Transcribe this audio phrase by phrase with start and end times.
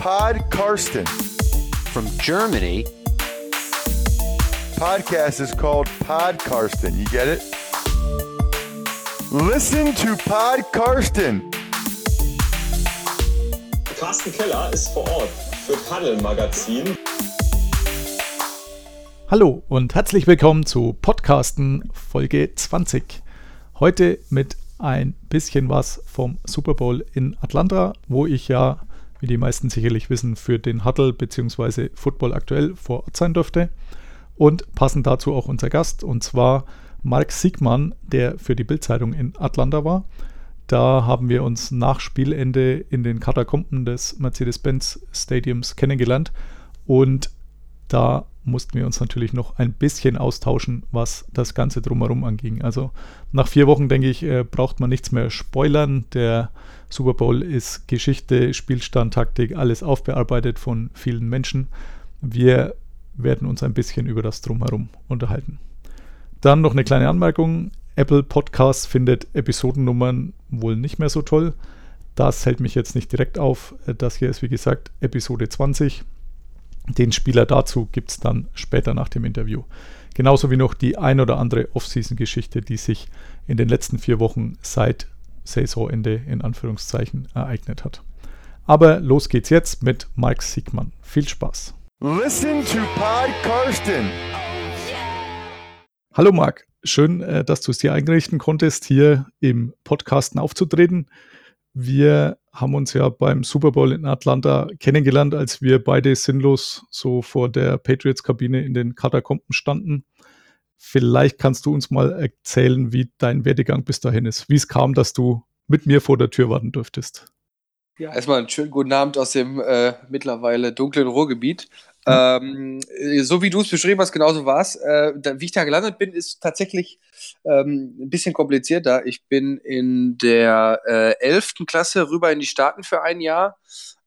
[0.00, 1.04] Pod Karsten.
[1.92, 2.86] From Germany.
[4.76, 6.96] Podcast is called Pod Karsten.
[6.96, 7.42] You get it?
[9.30, 11.42] Listen to Pod Karsten.
[13.98, 15.28] Carsten Keller ist vor Ort
[15.66, 16.96] für Paddel Magazin.
[19.30, 23.22] Hallo und herzlich willkommen zu Podcasten Folge 20.
[23.78, 28.80] Heute mit ein bisschen was vom Super Bowl in Atlanta, wo ich ja,
[29.20, 31.90] wie die meisten sicherlich wissen, für den Huddle bzw.
[31.94, 33.70] Football aktuell vor Ort sein durfte.
[34.36, 36.64] Und passend dazu auch unser Gast, und zwar
[37.02, 40.04] Mark Siegmann, der für die Bildzeitung in Atlanta war.
[40.66, 46.32] Da haben wir uns nach Spielende in den Katakomben des Mercedes-Benz Stadiums kennengelernt
[46.86, 47.30] und
[47.88, 52.62] da mussten wir uns natürlich noch ein bisschen austauschen, was das Ganze drumherum anging.
[52.62, 52.90] Also
[53.32, 56.06] nach vier Wochen, denke ich, äh, braucht man nichts mehr spoilern.
[56.14, 56.50] Der
[56.88, 61.68] Super Bowl ist Geschichte, Spielstand, Taktik, alles aufbearbeitet von vielen Menschen.
[62.20, 62.74] Wir
[63.14, 65.58] werden uns ein bisschen über das drumherum unterhalten.
[66.40, 67.70] Dann noch eine kleine Anmerkung.
[67.96, 71.52] Apple Podcast findet Episodennummern wohl nicht mehr so toll.
[72.14, 73.74] Das hält mich jetzt nicht direkt auf.
[73.98, 76.04] Das hier ist wie gesagt Episode 20.
[76.88, 79.64] Den Spieler dazu gibt es dann später nach dem Interview.
[80.14, 83.08] Genauso wie noch die ein oder andere Off-Season-Geschichte, die sich
[83.46, 85.06] in den letzten vier Wochen seit
[85.44, 88.02] Saisonende in Anführungszeichen ereignet hat.
[88.64, 90.92] Aber los geht's jetzt mit Mike Siegmann.
[91.02, 91.74] Viel Spaß.
[92.02, 94.10] Listen to Pod Karsten.
[96.12, 101.08] Hallo Marc, schön, äh, dass du es dir einrichten konntest, hier im Podcasten aufzutreten.
[101.72, 107.22] Wir haben uns ja beim Super Bowl in Atlanta kennengelernt, als wir beide sinnlos so
[107.22, 110.04] vor der Patriots-Kabine in den Katakomben standen.
[110.76, 114.94] Vielleicht kannst du uns mal erzählen, wie dein Werdegang bis dahin ist, wie es kam,
[114.94, 117.26] dass du mit mir vor der Tür warten durftest.
[117.98, 121.68] Ja, erstmal einen schönen guten Abend aus dem äh, mittlerweile dunklen Ruhrgebiet.
[122.06, 122.80] Ähm,
[123.20, 124.74] so wie du es beschrieben hast, genauso war es.
[124.76, 126.98] Äh, wie ich da gelandet bin, ist tatsächlich
[127.44, 129.06] ähm, ein bisschen komplizierter.
[129.06, 131.54] Ich bin in der äh, 11.
[131.66, 133.58] Klasse rüber in die Staaten für ein Jahr,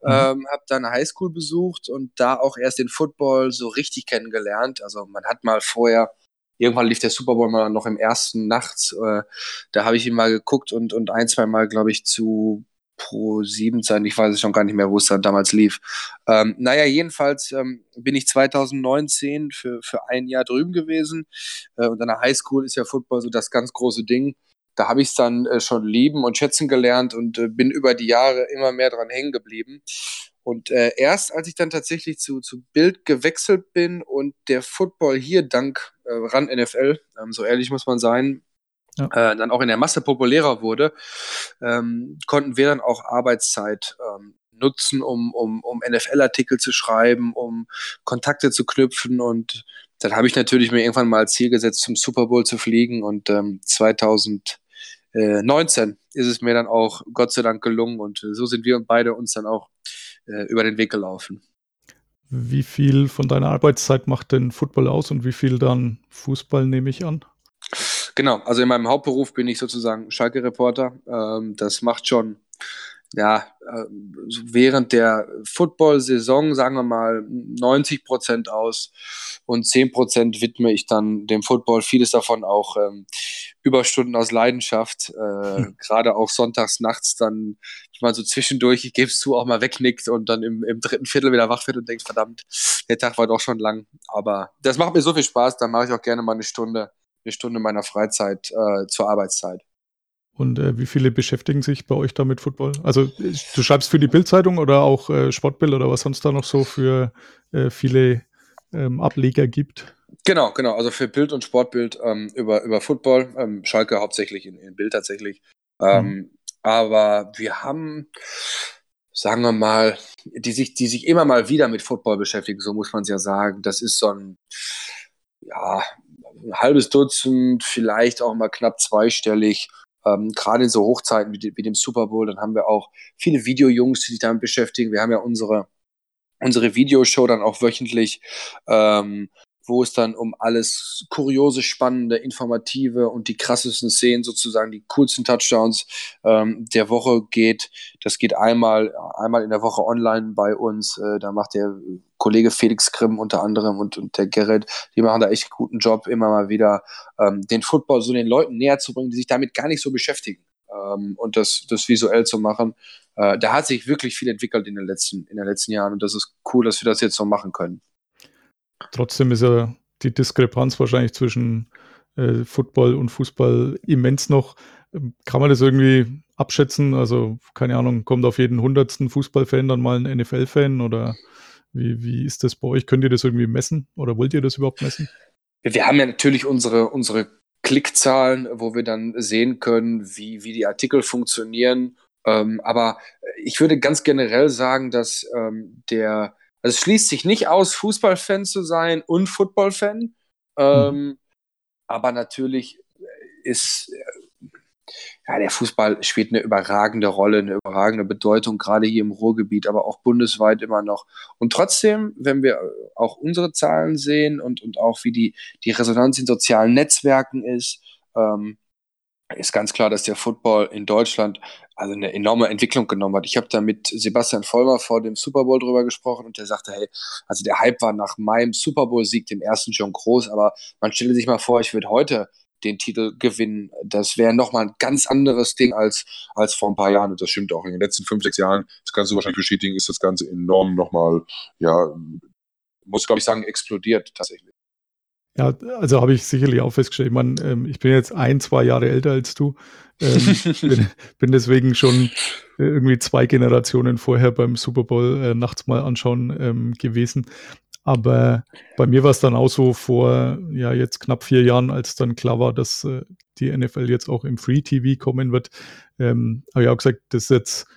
[0.02, 0.12] mhm.
[0.12, 4.84] ähm, habe dann Highschool besucht und da auch erst den Football so richtig kennengelernt.
[4.84, 6.12] Also man hat mal vorher
[6.58, 8.94] irgendwann lief der Super Bowl mal noch im ersten nachts.
[8.94, 9.24] Äh,
[9.72, 12.64] da habe ich ihn mal geguckt und, und ein, zwei Mal, glaube ich, zu
[13.04, 14.06] Pro 7 sein.
[14.06, 15.80] Ich weiß es schon gar nicht mehr, wo es dann damals lief.
[16.28, 21.26] Ähm, naja, jedenfalls ähm, bin ich 2019 für, für ein Jahr drüben gewesen.
[21.76, 24.36] Äh, und an der Highschool ist ja Football so das ganz große Ding.
[24.76, 27.94] Da habe ich es dann äh, schon lieben und schätzen gelernt und äh, bin über
[27.94, 29.82] die Jahre immer mehr dran hängen geblieben.
[30.44, 35.18] Und äh, erst als ich dann tatsächlich zu, zu Bild gewechselt bin und der Football
[35.18, 38.44] hier dank äh, RAN NFL, ähm, so ehrlich muss man sein,
[38.98, 39.06] ja.
[39.06, 40.94] äh, dann auch in der Masse populärer wurde,
[41.62, 47.68] ähm, konnten wir dann auch Arbeitszeit ähm, nutzen, um, um, um NFL-Artikel zu schreiben, um
[48.04, 49.64] Kontakte zu knüpfen und
[50.00, 53.04] dann habe ich natürlich mir irgendwann mal als Ziel gesetzt, zum Super Bowl zu fliegen
[53.04, 58.66] und ähm, 2019 ist es mir dann auch Gott sei Dank gelungen und so sind
[58.66, 59.70] wir beide uns dann auch
[60.26, 61.42] äh, über den Weg gelaufen.
[62.30, 66.90] Wie viel von deiner Arbeitszeit macht denn Football aus und wie viel dann Fußball, nehme
[66.90, 67.24] ich an?
[68.16, 71.00] Genau, also in meinem Hauptberuf bin ich sozusagen Schalke-Reporter.
[71.08, 72.38] Ähm, das macht schon,
[73.14, 73.86] ja, äh,
[74.46, 78.92] während der Football-Saison, sagen wir mal, 90 Prozent aus
[79.46, 81.82] und 10 Prozent widme ich dann dem Football.
[81.82, 83.08] Vieles davon auch ähm,
[83.64, 85.78] Überstunden aus Leidenschaft, äh, hm.
[85.80, 87.58] gerade auch sonntags nachts dann,
[87.94, 90.82] ich mal so zwischendurch, ich gebe es zu, auch mal wegnickt und dann im, im
[90.82, 92.44] dritten Viertel wieder wach wird und denkt, verdammt,
[92.90, 93.88] der Tag war doch schon lang.
[94.08, 96.92] Aber das macht mir so viel Spaß, da mache ich auch gerne mal eine Stunde
[97.26, 99.62] eine Stunde meiner Freizeit äh, zur Arbeitszeit.
[100.36, 102.72] Und äh, wie viele beschäftigen sich bei euch da mit Football?
[102.82, 106.44] Also du schreibst für die Bildzeitung oder auch äh, Sportbild oder was sonst da noch
[106.44, 107.14] so für
[107.52, 108.24] äh, viele
[108.74, 109.96] ähm, Ableger gibt?
[110.26, 110.76] Genau, genau.
[110.76, 114.94] Also für Bild und Sportbild ähm, über, über Football, ähm, Schalke hauptsächlich in, in Bild
[114.94, 115.42] tatsächlich.
[115.80, 116.32] Ähm, mhm.
[116.64, 118.10] Aber wir haben,
[119.12, 122.94] sagen wir mal, die sich, die sich immer mal wieder mit Football beschäftigen, so muss
[122.94, 123.62] man es ja sagen.
[123.62, 124.38] Das ist so ein,
[125.42, 125.84] ja,
[126.44, 129.70] ein halbes Dutzend, vielleicht auch mal knapp zweistellig.
[130.06, 133.46] Ähm, Gerade in so Hochzeiten wie, wie, dem Super Bowl, dann haben wir auch viele
[133.46, 134.92] Videojungs, die sich damit beschäftigen.
[134.92, 135.68] Wir haben ja unsere,
[136.40, 138.22] unsere Videoshow dann auch wöchentlich,
[138.68, 139.30] ähm,
[139.66, 145.24] wo es dann um alles kuriose, spannende, informative und die krassesten Szenen, sozusagen die coolsten
[145.24, 145.86] Touchdowns
[146.24, 147.70] ähm, der Woche geht.
[148.04, 150.98] Das geht einmal, einmal in der Woche online bei uns.
[150.98, 151.74] Äh, da macht der
[152.18, 154.66] Kollege Felix Grimm unter anderem und, und der Gerrit,
[154.96, 156.84] die machen da echt guten Job, immer mal wieder
[157.20, 159.92] ähm, den Football so den Leuten näher zu bringen, die sich damit gar nicht so
[159.92, 160.44] beschäftigen.
[160.74, 162.76] Ähm, und das, das visuell zu machen.
[163.16, 166.04] äh, da hat sich wirklich viel entwickelt in den letzten, in den letzten Jahren und
[166.04, 167.82] das ist cool, dass wir das jetzt so machen können.
[168.92, 171.70] Trotzdem ist ja die Diskrepanz wahrscheinlich zwischen
[172.16, 174.56] äh, Football und Fußball immens noch.
[175.26, 176.94] Kann man das irgendwie abschätzen?
[176.94, 181.16] Also, keine Ahnung, kommt auf jeden hundertsten Fußballfan dann mal ein NFL-Fan oder
[181.72, 182.86] wie, wie ist das bei euch?
[182.86, 185.10] Könnt ihr das irgendwie messen oder wollt ihr das überhaupt messen?
[185.64, 187.28] Wir haben ja natürlich unsere, unsere
[187.64, 191.98] Klickzahlen, wo wir dann sehen können, wie, wie die Artikel funktionieren.
[192.26, 192.98] Ähm, aber
[193.42, 198.46] ich würde ganz generell sagen, dass ähm, der, also es schließt sich nicht aus, Fußballfan
[198.46, 200.16] zu sein und Footballfan.
[200.58, 201.20] Ähm, mhm.
[201.88, 202.80] Aber natürlich
[203.44, 203.92] ist
[205.28, 209.86] ja, der Fußball spielt eine überragende Rolle, eine überragende Bedeutung, gerade hier im Ruhrgebiet, aber
[209.86, 211.06] auch bundesweit immer noch.
[211.38, 212.60] Und trotzdem, wenn wir
[212.96, 217.82] auch unsere Zahlen sehen und, und auch wie die, die Resonanz in sozialen Netzwerken ist,
[218.16, 218.58] ähm,
[219.38, 221.40] ist ganz klar, dass der Football in Deutschland
[221.76, 223.26] also eine enorme Entwicklung genommen hat.
[223.26, 226.72] Ich habe da mit Sebastian Vollmer vor dem Super Bowl drüber gesprochen und der sagte,
[226.72, 226.88] hey,
[227.28, 231.14] also der Hype war nach meinem Super Bowl-Sieg, dem ersten schon groß, aber man stelle
[231.14, 232.30] sich mal vor, ich würde heute
[232.64, 233.72] den Titel gewinnen.
[233.84, 236.06] Das wäre nochmal ein ganz anderes Ding als,
[236.36, 237.12] als vor ein paar Jahren.
[237.12, 237.66] Und das stimmt auch.
[237.66, 240.76] In den letzten fünf, sechs Jahren, das kannst du wahrscheinlich bestätigen, ist das Ganze enorm
[240.76, 241.22] nochmal,
[241.60, 241.94] ja,
[242.86, 244.53] muss, glaube ich, sagen, explodiert tatsächlich.
[245.36, 247.08] Ja, also habe ich sicherlich auch festgestellt.
[247.08, 249.56] Ich meine, ähm, ich bin jetzt ein, zwei Jahre älter als du.
[250.00, 250.20] Ähm,
[250.62, 250.88] bin,
[251.18, 252.12] bin, deswegen schon
[252.60, 257.26] äh, irgendwie zwei Generationen vorher beim Super Bowl äh, nachts mal anschauen ähm, gewesen.
[257.84, 258.44] Aber
[258.78, 262.16] bei mir war es dann auch so vor, ja, jetzt knapp vier Jahren, als dann
[262.16, 263.02] klar war, dass äh,
[263.40, 265.50] die NFL jetzt auch im Free TV kommen wird,
[266.00, 267.68] ähm, habe ich auch gesagt, das ist jetzt,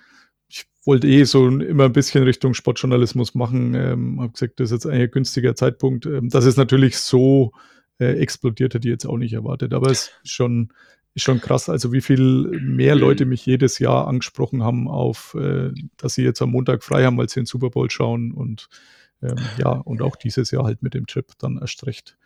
[0.87, 4.85] wollte eh so immer ein bisschen Richtung Sportjournalismus machen, ähm, habe gesagt, das ist jetzt
[4.87, 6.05] ein günstiger Zeitpunkt.
[6.05, 7.51] Ähm, dass es natürlich so
[7.99, 10.69] äh, explodiert, hätte ich jetzt auch nicht erwartet, aber es ist schon,
[11.13, 15.71] ist schon krass, also wie viel mehr Leute mich jedes Jahr angesprochen haben auf, äh,
[15.97, 18.69] dass sie jetzt am Montag frei haben, weil sie den Super Bowl schauen und
[19.21, 22.17] ähm, ja, und auch dieses Jahr halt mit dem Chip dann erst recht.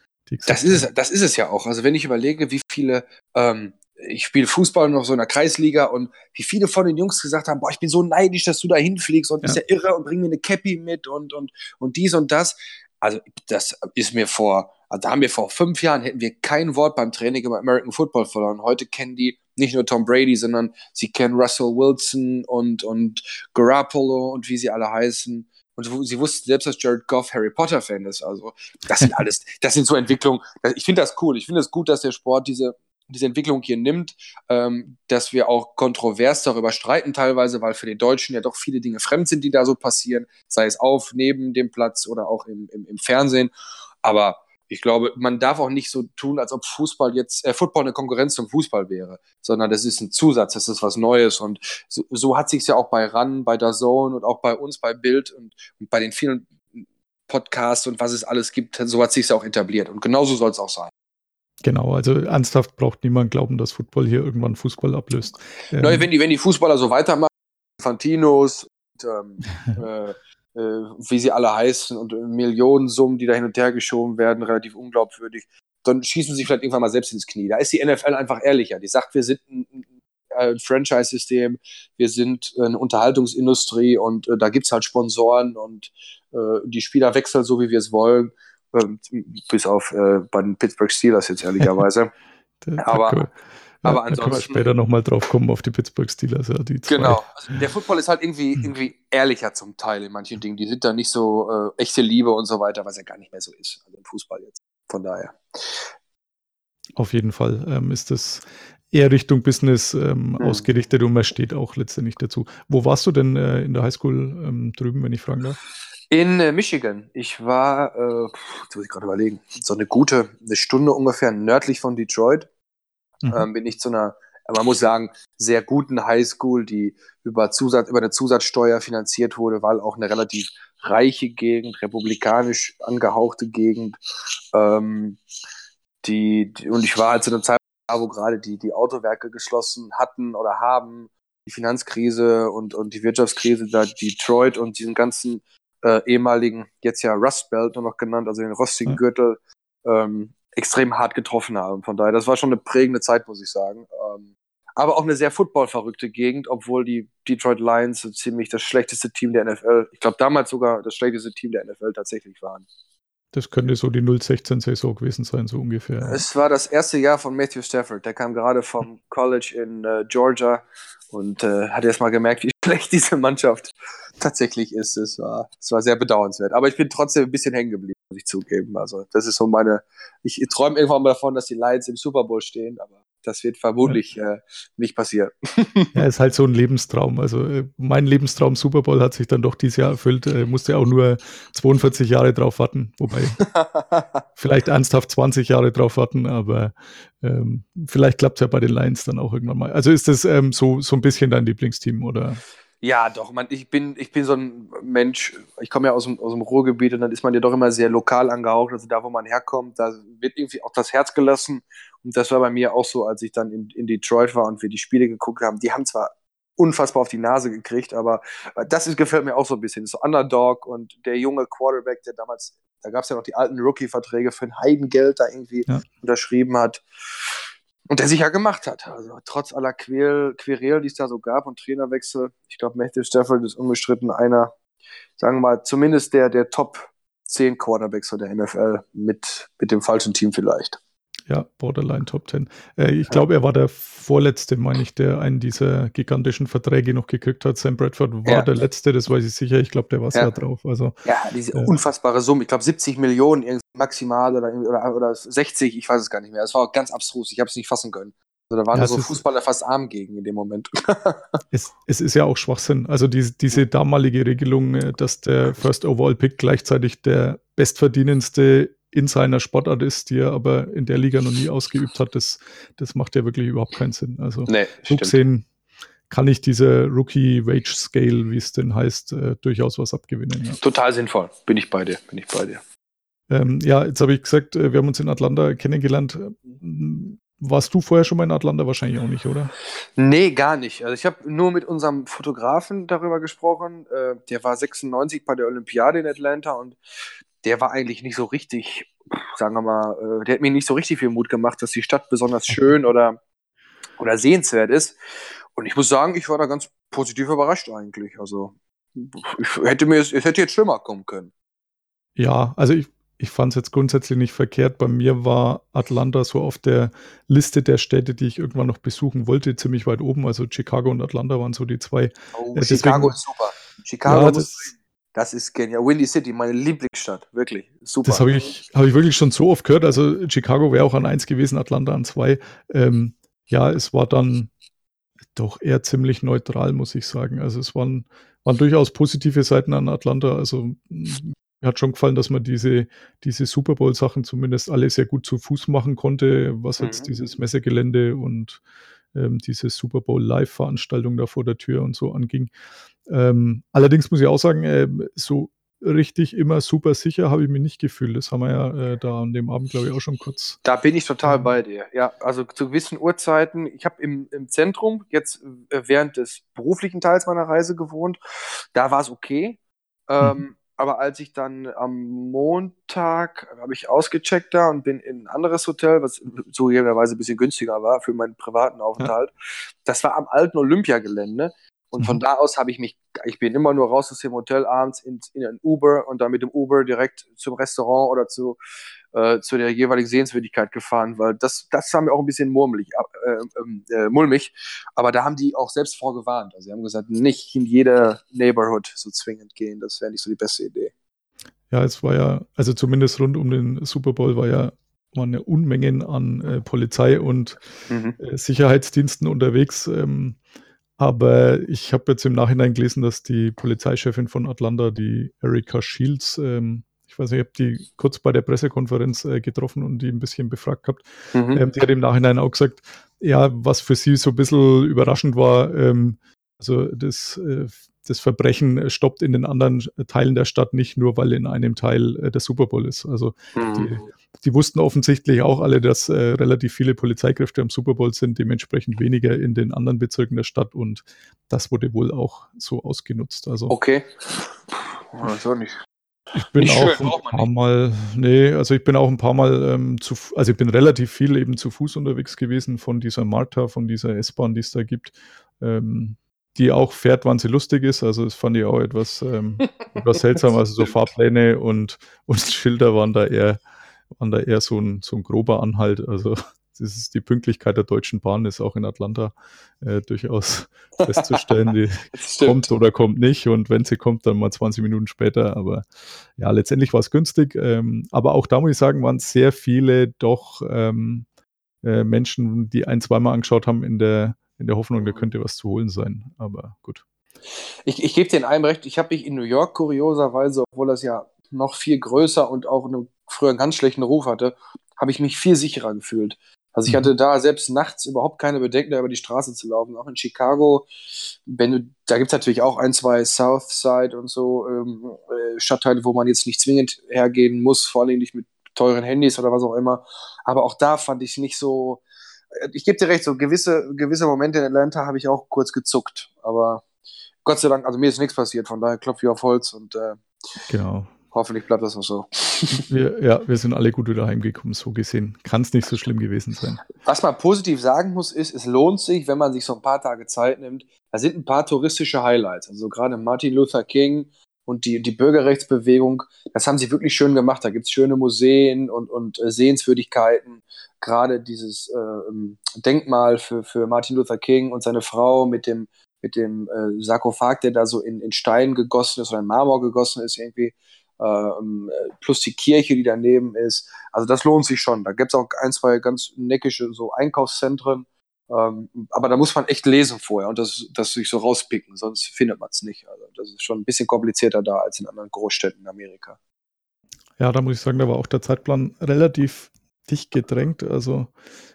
[0.45, 1.65] Das ist, es, das ist es ja auch.
[1.65, 3.05] Also wenn ich überlege, wie viele,
[3.35, 3.73] ähm,
[4.07, 7.47] ich spiele Fußball noch so in der Kreisliga und wie viele von den Jungs gesagt
[7.47, 9.41] haben, boah, ich bin so neidisch, dass du da hinfliegst und ja.
[9.41, 12.57] bist ja irre und bring mir eine Cappy mit und, und, und dies und das.
[12.99, 16.75] Also das ist mir vor, also da haben wir vor fünf Jahren, hätten wir kein
[16.75, 18.61] Wort beim Training über American Football verloren.
[18.61, 23.21] Heute kennen die nicht nur Tom Brady, sondern sie kennen Russell Wilson und, und
[23.53, 25.49] Garoppolo und wie sie alle heißen.
[25.75, 28.21] Und sie wussten selbst, dass Jared Goff Harry Potter-Fan ist.
[28.21, 28.53] Also,
[28.87, 30.41] das sind alles, das sind so Entwicklungen.
[30.75, 31.37] Ich finde das cool.
[31.37, 32.75] Ich finde es gut, dass der Sport diese,
[33.11, 34.15] diese Entwicklung hier nimmt,
[34.49, 38.81] ähm, dass wir auch kontrovers darüber streiten teilweise, weil für den Deutschen ja doch viele
[38.81, 42.45] Dinge fremd sind, die da so passieren, sei es auf, neben dem Platz oder auch
[42.47, 43.51] im, im, im Fernsehen.
[44.01, 44.37] Aber
[44.71, 47.93] ich glaube, man darf auch nicht so tun, als ob Fußball jetzt, äh, Football eine
[47.93, 51.41] Konkurrenz zum Fußball wäre, sondern das ist ein Zusatz, das ist was Neues.
[51.41, 51.59] Und
[51.89, 54.79] so, so hat sich ja auch bei RAN, bei der Zone und auch bei uns,
[54.79, 56.47] bei Bild und, und bei den vielen
[57.27, 59.89] Podcasts und was es alles gibt, so hat sich ja auch etabliert.
[59.89, 60.89] Und genauso soll es auch sein.
[61.63, 65.37] Genau, also ernsthaft braucht niemand glauben, dass Football hier irgendwann Fußball ablöst.
[65.71, 67.27] Ähm, Nein, wenn die, wenn die Fußballer so weitermachen,
[67.81, 68.67] Fantinos,
[69.03, 69.39] und, ähm,
[69.83, 70.13] äh,
[70.53, 74.75] äh, wie sie alle heißen und Millionensummen, die da hin und her geschoben werden, relativ
[74.75, 75.45] unglaubwürdig,
[75.83, 77.47] dann schießen sie vielleicht irgendwann mal selbst ins Knie.
[77.47, 78.79] Da ist die NFL einfach ehrlicher.
[78.79, 79.85] Die sagt, wir sind ein,
[80.37, 81.57] ein Franchise-System,
[81.97, 85.91] wir sind eine Unterhaltungsindustrie und äh, da gibt es halt Sponsoren und
[86.33, 88.31] äh, die Spieler wechseln so, wie wir es wollen.
[88.73, 88.99] Ähm,
[89.49, 92.11] bis auf äh, bei den Pittsburgh Steelers jetzt ehrlicherweise.
[92.77, 93.31] Aber
[93.83, 94.15] aber ansonsten.
[94.15, 96.47] Da können wir später nochmal drauf kommen auf die Pittsburgh Steelers.
[96.49, 96.97] Ja, die zwei.
[96.97, 97.23] Genau.
[97.35, 98.63] Also der Football ist halt irgendwie, hm.
[98.63, 100.57] irgendwie ehrlicher zum Teil in manchen Dingen.
[100.57, 103.31] Die sind da nicht so äh, echte Liebe und so weiter, was ja gar nicht
[103.31, 103.81] mehr so ist.
[103.85, 104.61] Also im Fußball jetzt.
[104.89, 105.33] Von daher.
[106.95, 108.41] Auf jeden Fall ähm, ist das
[108.91, 110.41] eher Richtung Business ähm, hm.
[110.41, 112.45] ausgerichtet und man steht auch letztendlich dazu.
[112.67, 115.90] Wo warst du denn äh, in der Highschool ähm, drüben, wenn ich fragen darf?
[116.11, 117.09] In äh, Michigan.
[117.13, 118.27] Ich war, äh,
[118.63, 122.49] jetzt muss ich gerade überlegen, so eine gute, eine Stunde ungefähr nördlich von Detroit
[123.21, 123.33] mhm.
[123.33, 124.17] ähm, bin ich zu einer,
[124.53, 129.79] man muss sagen, sehr guten Highschool, die über, Zusatz, über eine Zusatzsteuer finanziert wurde, weil
[129.79, 130.49] auch eine relativ
[130.81, 133.95] reiche Gegend, republikanisch angehauchte Gegend.
[134.53, 135.17] Ähm,
[136.03, 137.57] die, die, und ich war halt zu einer Zeit,
[137.89, 141.09] wo gerade die, die Autowerke geschlossen hatten oder haben,
[141.47, 145.41] die Finanzkrise und, und die Wirtschaftskrise, da Detroit und diesen ganzen
[145.83, 149.37] äh, ehemaligen, jetzt ja Rust Belt nur noch genannt, also den rostigen Gürtel,
[149.85, 151.83] ähm, extrem hart getroffen haben.
[151.83, 153.87] Von daher, das war schon eine prägende Zeit, muss ich sagen.
[154.15, 154.35] Ähm,
[154.75, 159.33] aber auch eine sehr footballverrückte Gegend, obwohl die Detroit Lions so ziemlich das schlechteste Team
[159.33, 162.65] der NFL, ich glaube damals sogar das schlechteste Team der NFL tatsächlich waren.
[163.33, 166.01] Das könnte so die 016-Saison gewesen sein, so ungefähr.
[166.11, 168.05] Es war das erste Jahr von Matthew Stafford.
[168.05, 170.63] Der kam gerade vom College in äh, Georgia
[171.09, 173.73] und äh, hat erst mal gemerkt, wie schlecht diese Mannschaft
[174.19, 174.97] tatsächlich ist.
[174.97, 176.53] Es war, es war sehr bedauernswert.
[176.53, 178.77] Aber ich bin trotzdem ein bisschen hängen geblieben, muss ich zugeben.
[178.77, 179.83] Also, das ist so meine.
[180.23, 183.57] Ich träume irgendwann mal davon, dass die Lions im Super Bowl stehen, aber das wird
[183.57, 184.37] vermutlich äh,
[184.77, 185.29] nicht passieren.
[185.93, 187.19] Ja, ist halt so ein Lebenstraum.
[187.19, 190.27] Also äh, mein Lebenstraum Super Bowl hat sich dann doch dieses Jahr erfüllt.
[190.27, 191.17] Äh, musste auch nur
[191.53, 193.21] 42 Jahre drauf warten, wobei
[194.35, 196.73] vielleicht ernsthaft 20 Jahre drauf warten, aber
[197.23, 199.71] ähm, vielleicht klappt es ja bei den Lions dann auch irgendwann mal.
[199.71, 202.35] Also ist das ähm, so, so ein bisschen dein Lieblingsteam oder?
[202.83, 206.19] Ja, doch, man, ich bin, ich bin so ein Mensch, ich komme ja aus dem,
[206.19, 208.73] aus dem Ruhrgebiet und dann ist man ja doch immer sehr lokal angehaucht.
[208.73, 211.61] Also da, wo man herkommt, da wird irgendwie auch das Herz gelassen.
[212.03, 214.61] Und das war bei mir auch so, als ich dann in, in Detroit war und
[214.61, 215.59] wir die Spiele geguckt haben.
[215.59, 216.11] Die haben zwar
[216.55, 218.21] unfassbar auf die Nase gekriegt, aber
[218.55, 219.85] äh, das ist, gefällt mir auch so ein bisschen.
[219.85, 223.59] So Underdog und der junge Quarterback, der damals, da gab es ja noch die alten
[223.59, 225.81] Rookie-Verträge für ein Heidengeld da irgendwie Ja.
[226.01, 226.83] unterschrieben hat.
[227.87, 228.87] Und der sich ja gemacht hat.
[228.87, 232.31] Also trotz aller Querel, Querel, die es da so gab und Trainerwechsel.
[232.47, 234.53] Ich glaube, Matthew Stafford ist unbestritten einer,
[235.17, 236.89] sagen wir mal, zumindest der, der Top
[237.25, 240.81] 10 Quarterbacks von der NFL mit, mit dem falschen Team vielleicht.
[241.31, 242.49] Ja, Borderline Top 10.
[242.77, 247.07] Äh, ich glaube, er war der vorletzte, meine ich, der einen dieser gigantischen Verträge noch
[247.07, 247.57] gekriegt hat.
[247.57, 248.41] Sam Bradford war Ja.
[248.41, 249.59] der letzte, das weiß ich sicher.
[249.59, 250.31] Ich glaube, der war sehr Ja.
[250.31, 250.65] drauf.
[250.65, 251.63] Also Ja, diese Ja.
[251.65, 252.41] unfassbare Summe.
[252.41, 256.33] Ich glaube 70 Millionen irgendwie maximal oder, oder, oder 60, ich weiß es gar nicht
[256.33, 256.43] mehr.
[256.43, 257.31] Es war auch ganz abstrus.
[257.31, 258.13] Ich habe es nicht fassen können.
[258.49, 260.69] Also da waren Ja, so es Fußballer fast arm gegen in dem Moment.
[261.51, 262.85] es, es ist ja auch Schwachsinn.
[262.87, 269.07] Also die, diese damalige Regelung, äh, dass der First Overall Pick gleichzeitig der bestverdienendste in
[269.07, 272.39] seiner Sportart ist, die er aber in der Liga noch nie ausgeübt hat, das,
[272.77, 274.17] das macht ja wirklich überhaupt keinen Sinn.
[274.19, 275.45] Also nee, so gesehen
[276.09, 280.43] kann ich diese Rookie Wage Scale, wie es denn heißt, äh, durchaus was abgewinnen.
[280.43, 280.51] Ja.
[280.53, 281.29] Total sinnvoll.
[281.45, 281.97] Bin ich bei dir.
[282.09, 282.59] Bin ich bei dir.
[283.29, 286.19] Ähm, ja, jetzt habe ich gesagt, äh, wir haben uns in Atlanta kennengelernt.
[286.61, 288.67] Ähm, Warst du vorher schon mal in Atlanta?
[288.67, 289.49] Wahrscheinlich auch nicht, oder?
[289.95, 290.83] Nee, gar nicht.
[290.83, 293.87] Also ich habe nur mit unserem Fotografen darüber gesprochen.
[293.87, 296.77] Äh, der war 96 bei der Olympiade in Atlanta und
[297.45, 298.85] der war eigentlich nicht so richtig,
[299.35, 301.83] sagen wir mal, äh, der hat mir nicht so richtig viel Mut gemacht, dass die
[301.83, 303.21] Stadt besonders schön oder,
[303.99, 304.97] oder sehenswert ist.
[305.55, 308.19] Und ich muss sagen, ich war da ganz positiv überrascht eigentlich.
[308.19, 308.55] Also
[309.39, 311.33] ich hätte mir es, hätte jetzt schlimmer kommen können.
[312.15, 314.77] Ja, also ich, ich fand es jetzt grundsätzlich nicht verkehrt.
[314.77, 316.91] Bei mir war Atlanta so auf der
[317.27, 320.25] Liste der Städte, die ich irgendwann noch besuchen wollte, ziemlich weit oben.
[320.27, 322.11] Also Chicago und Atlanta waren so die zwei.
[322.33, 323.51] Oh, Chicago deswegen- ist super.
[323.83, 324.75] Chicago, Ja, das,
[325.13, 325.85] das ist genial.
[325.85, 328.11] Windy City, meine Lieblingsstadt, wirklich super.
[328.11, 329.85] das habe ich, hab ich wirklich schon so oft gehört.
[329.85, 332.39] Also Chicago wäre auch an eins gewesen, Atlanta an zwei.
[332.73, 333.15] Ähm,
[333.45, 334.49] ja, es war dann
[335.35, 337.39] doch eher ziemlich neutral, muss ich sagen.
[337.39, 338.05] Also es waren,
[338.43, 340.35] waren durchaus positive Seiten an Atlanta.
[340.35, 342.87] Also mir hat schon gefallen, dass man diese,
[343.23, 347.11] diese Super Bowl-Sachen zumindest alle sehr gut zu Fuß machen konnte, was jetzt Mhm.
[347.11, 348.61] dieses Messegelände und
[349.15, 352.49] ähm, diese Super Bowl Live-Veranstaltung da vor der Tür und so anging.
[353.09, 355.49] Ähm, allerdings muss ich auch sagen, ähm, so
[355.81, 358.15] richtig immer super sicher habe ich mich nicht gefühlt.
[358.15, 360.59] Das haben wir ja äh, da an dem Abend, glaube ich, auch schon kurz.
[360.63, 361.43] Da bin ich total Mhm.
[361.43, 361.85] bei dir.
[361.93, 363.65] Ja, also zu gewissen Uhrzeiten.
[363.65, 368.19] Ich habe im, im Zentrum jetzt äh, während des beruflichen Teils meiner Reise gewohnt.
[368.73, 369.59] Da war es okay.
[370.07, 371.93] Ähm, aber als ich dann am
[372.31, 377.37] Montag habe ich ausgecheckt da und bin in ein anderes Hotel, was zugegebenerweise ein bisschen
[377.37, 379.31] günstiger war für meinen privaten Aufenthalt.
[379.83, 381.53] Das war am alten Olympiagelände.
[381.91, 382.21] Und von Mhm.
[382.21, 385.19] da aus habe ich mich, ich bin immer nur raus aus dem Hotel abends in,
[385.33, 388.57] in ein Uber und dann mit dem Uber direkt zum Restaurant oder zu,
[389.13, 392.87] äh, zu der jeweiligen Sehenswürdigkeit gefahren, weil das, das war mir auch ein bisschen murmelig,
[393.25, 394.53] äh, äh, mulmig.
[394.95, 396.55] Aber da haben die auch selbst vorgewarnt.
[396.55, 399.79] Also sie haben gesagt, nicht in jede Neighborhood so zwingend gehen.
[399.81, 400.93] Das wäre nicht so die beste Idee.
[401.71, 404.71] Ja, es war ja, also zumindest rund um den Super Bowl war ja,
[405.15, 407.57] waren ja Unmengen an äh, Polizei und
[407.89, 408.15] Mhm.
[408.17, 409.87] äh, Sicherheitsdiensten unterwegs.
[409.87, 410.35] Ähm,
[411.01, 416.37] aber ich habe jetzt im Nachhinein gelesen, dass die Polizeichefin von Atlanta, die Erika Shields,
[416.37, 420.09] ähm, ich weiß nicht, ich habe die kurz bei der Pressekonferenz äh, getroffen und die
[420.09, 421.01] ein bisschen befragt gehabt.
[421.33, 421.57] Mhm.
[421.57, 422.81] Ähm, die hat im Nachhinein auch gesagt,
[423.19, 426.19] ja, was für sie so ein bisschen überraschend war, ähm,
[426.59, 427.65] also das, äh,
[428.07, 432.17] das Verbrechen stoppt in den anderen Teilen der Stadt nicht nur, weil in einem Teil
[432.17, 433.05] äh, der Super Bowl ist.
[433.05, 433.97] Also die,
[434.45, 438.99] die wussten offensichtlich auch alle, dass äh, relativ viele Polizeikräfte am Super Bowl sind, dementsprechend
[438.99, 441.03] weniger in den anderen Bezirken der Stadt und
[441.49, 443.47] das wurde wohl auch so ausgenutzt.
[443.47, 444.03] Also Okay.
[445.11, 445.77] Das auch nicht.
[446.35, 449.73] ich bin Nicht auch ein paar Mal, nee, also ich bin auch ein paar Mal
[449.73, 453.67] ähm, zu, also ich bin relativ viel eben zu Fuß unterwegs gewesen von dieser Marta,
[453.67, 455.11] von dieser S-Bahn, die es da gibt.
[455.61, 456.15] Ähm,
[456.57, 458.03] die auch fährt, wann sie lustig ist.
[458.03, 459.57] Also das fand ich auch etwas, ähm,
[459.93, 460.55] etwas seltsam.
[460.55, 463.59] Also so Fahrpläne und, und Schilder waren da eher,
[464.19, 466.07] waren da eher so ein, so ein grober Anhalt.
[466.07, 466.35] Also
[466.79, 469.33] das ist die Pünktlichkeit der Deutschen Bahn ist auch in Atlanta
[469.81, 470.67] äh, durchaus
[470.97, 471.73] festzustellen.
[471.73, 471.89] Die
[472.45, 475.55] kommt oder kommt nicht und wenn sie kommt, dann mal 20 Minuten später.
[475.55, 475.83] Aber
[476.37, 477.55] ja, letztendlich war es günstig.
[477.55, 481.25] Ähm, aber auch da muss ich sagen, waren sehr viele doch ähm,
[481.83, 485.55] äh, Menschen, die ein, zweimal angeschaut haben in der, in der Hoffnung, da könnte was
[485.55, 486.33] zu holen sein.
[486.37, 487.05] Aber gut.
[487.85, 490.87] Ich, ich gebe dir in einem recht, ich habe mich in New York kurioserweise, obwohl
[490.87, 494.55] das ja noch viel größer und auch einen früher einen ganz schlechten Ruf hatte,
[494.97, 496.37] habe ich mich viel sicherer gefühlt.
[496.73, 496.97] Also ich mhm.
[496.97, 499.97] hatte da selbst nachts überhaupt keine Bedenken, da über die Straße zu laufen.
[499.97, 500.85] Auch in Chicago,
[501.45, 506.05] wenn du, da gibt es natürlich auch ein, zwei Southside und so ähm, äh, Stadtteile,
[506.05, 509.63] wo man jetzt nicht zwingend hergehen muss, vor allem nicht mit teuren Handys oder was
[509.63, 510.05] auch immer.
[510.45, 512.01] Aber auch da fand ich nicht so.
[512.73, 516.29] Ich gebe dir recht, so gewisse, gewisse Momente in Atlanta habe ich auch kurz gezuckt.
[516.43, 516.83] Aber
[517.43, 519.95] Gott sei Dank, also mir ist nichts passiert, von daher klopfe ich auf Holz und
[519.95, 520.15] äh,
[520.69, 521.07] genau.
[521.33, 522.25] Hoffentlich bleibt das auch so.
[522.89, 525.37] Wir, ja, wir sind alle gut wieder heimgekommen, so gesehen.
[525.43, 526.79] Kann es nicht so schlimm gewesen sein.
[527.05, 530.01] Was man positiv sagen muss, ist, es lohnt sich, wenn man sich so ein paar
[530.01, 530.85] Tage Zeit nimmt.
[531.11, 532.69] Da sind ein paar touristische Highlights.
[532.69, 534.29] Also gerade Martin Luther King
[534.65, 536.21] und die, die Bürgerrechtsbewegung,
[536.53, 537.63] das haben sie wirklich schön gemacht.
[537.63, 540.61] Da gibt es schöne Museen und, und äh, Sehenswürdigkeiten.
[541.01, 545.87] Gerade dieses äh, Denkmal für, für Martin Luther King und seine Frau mit dem,
[546.21, 549.81] mit dem äh, Sarkophag, der da so in, in Stein gegossen ist oder in Marmor
[549.81, 550.73] gegossen ist, irgendwie
[551.19, 551.89] ähm,
[552.19, 553.89] plus die Kirche, die daneben ist.
[554.11, 555.03] Also das lohnt sich schon.
[555.03, 558.05] Da gibt es auch ein, zwei ganz neckische so Einkaufszentren.
[558.49, 562.25] Ähm, aber da muss man echt lesen vorher und das, das sich so rauspicken, sonst
[562.25, 563.07] findet man es nicht.
[563.07, 566.37] Also das ist schon ein bisschen komplizierter da als in anderen Großstädten in Amerika.
[567.39, 569.71] Ja, da muss ich sagen, da war auch der Zeitplan relativ
[570.11, 570.83] dicht gedrängt.
[570.83, 571.27] Also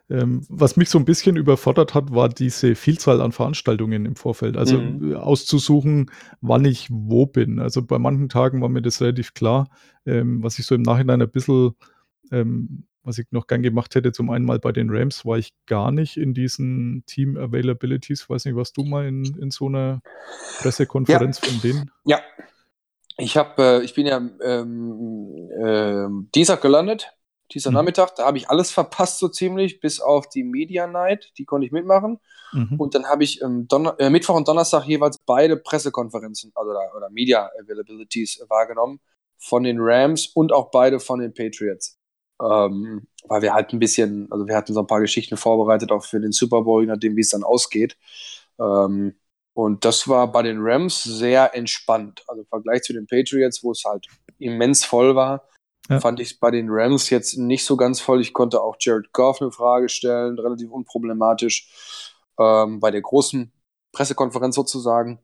[0.08, 4.56] ähm, was mich so ein bisschen überfordert hat, war diese Vielzahl an Veranstaltungen im Vorfeld.
[4.56, 5.12] Also mhm.
[5.12, 7.58] Äh, auszusuchen, wann ich wo bin.
[7.58, 9.68] Also bei manchen Tagen war mir das relativ klar.
[10.04, 11.72] Ähm, was ich so im Nachhinein ein bisschen,
[12.30, 15.52] ähm, was ich noch gern gemacht hätte, zum einen mal bei den Rams war ich
[15.66, 18.30] gar nicht in diesen Team Availabilities.
[18.30, 20.02] Weiß nicht, was du mal in, in so einer
[20.60, 21.48] Pressekonferenz ja.
[21.48, 21.90] von denen?
[22.04, 22.20] Ja.
[23.18, 27.16] Ich habe, äh, ich bin ja ähm, äh, Dienstag gelandet
[27.52, 27.76] dieser mhm.
[27.76, 31.66] Nachmittag, da habe ich alles verpasst so ziemlich, bis auf die Media Night, die konnte
[31.66, 32.18] ich mitmachen.
[32.52, 32.78] Mhm.
[32.78, 37.10] Und dann habe ich ähm, äh, Mittwoch und Donnerstag jeweils beide Pressekonferenzen also, oder, oder
[37.10, 39.00] Media Availabilities wahrgenommen
[39.38, 41.98] von den Rams und auch beide von den Patriots.
[42.42, 46.04] Ähm, weil wir halt ein bisschen, also wir hatten so ein paar Geschichten vorbereitet, auch
[46.04, 47.96] für den Super Bowl, je nachdem, wie es dann ausgeht.
[48.58, 49.14] Ähm,
[49.54, 52.22] und das war bei den Rams sehr entspannt.
[52.28, 54.06] Also im Vergleich zu den Patriots, wo es halt
[54.38, 55.48] immens voll war,
[55.88, 56.00] ja.
[56.00, 58.20] Fand ich bei den Rams jetzt nicht so ganz voll.
[58.20, 61.68] Ich konnte auch Jared Goff eine Frage stellen, relativ unproblematisch.
[62.38, 63.52] Ähm, bei der großen
[63.92, 65.20] Pressekonferenz sozusagen.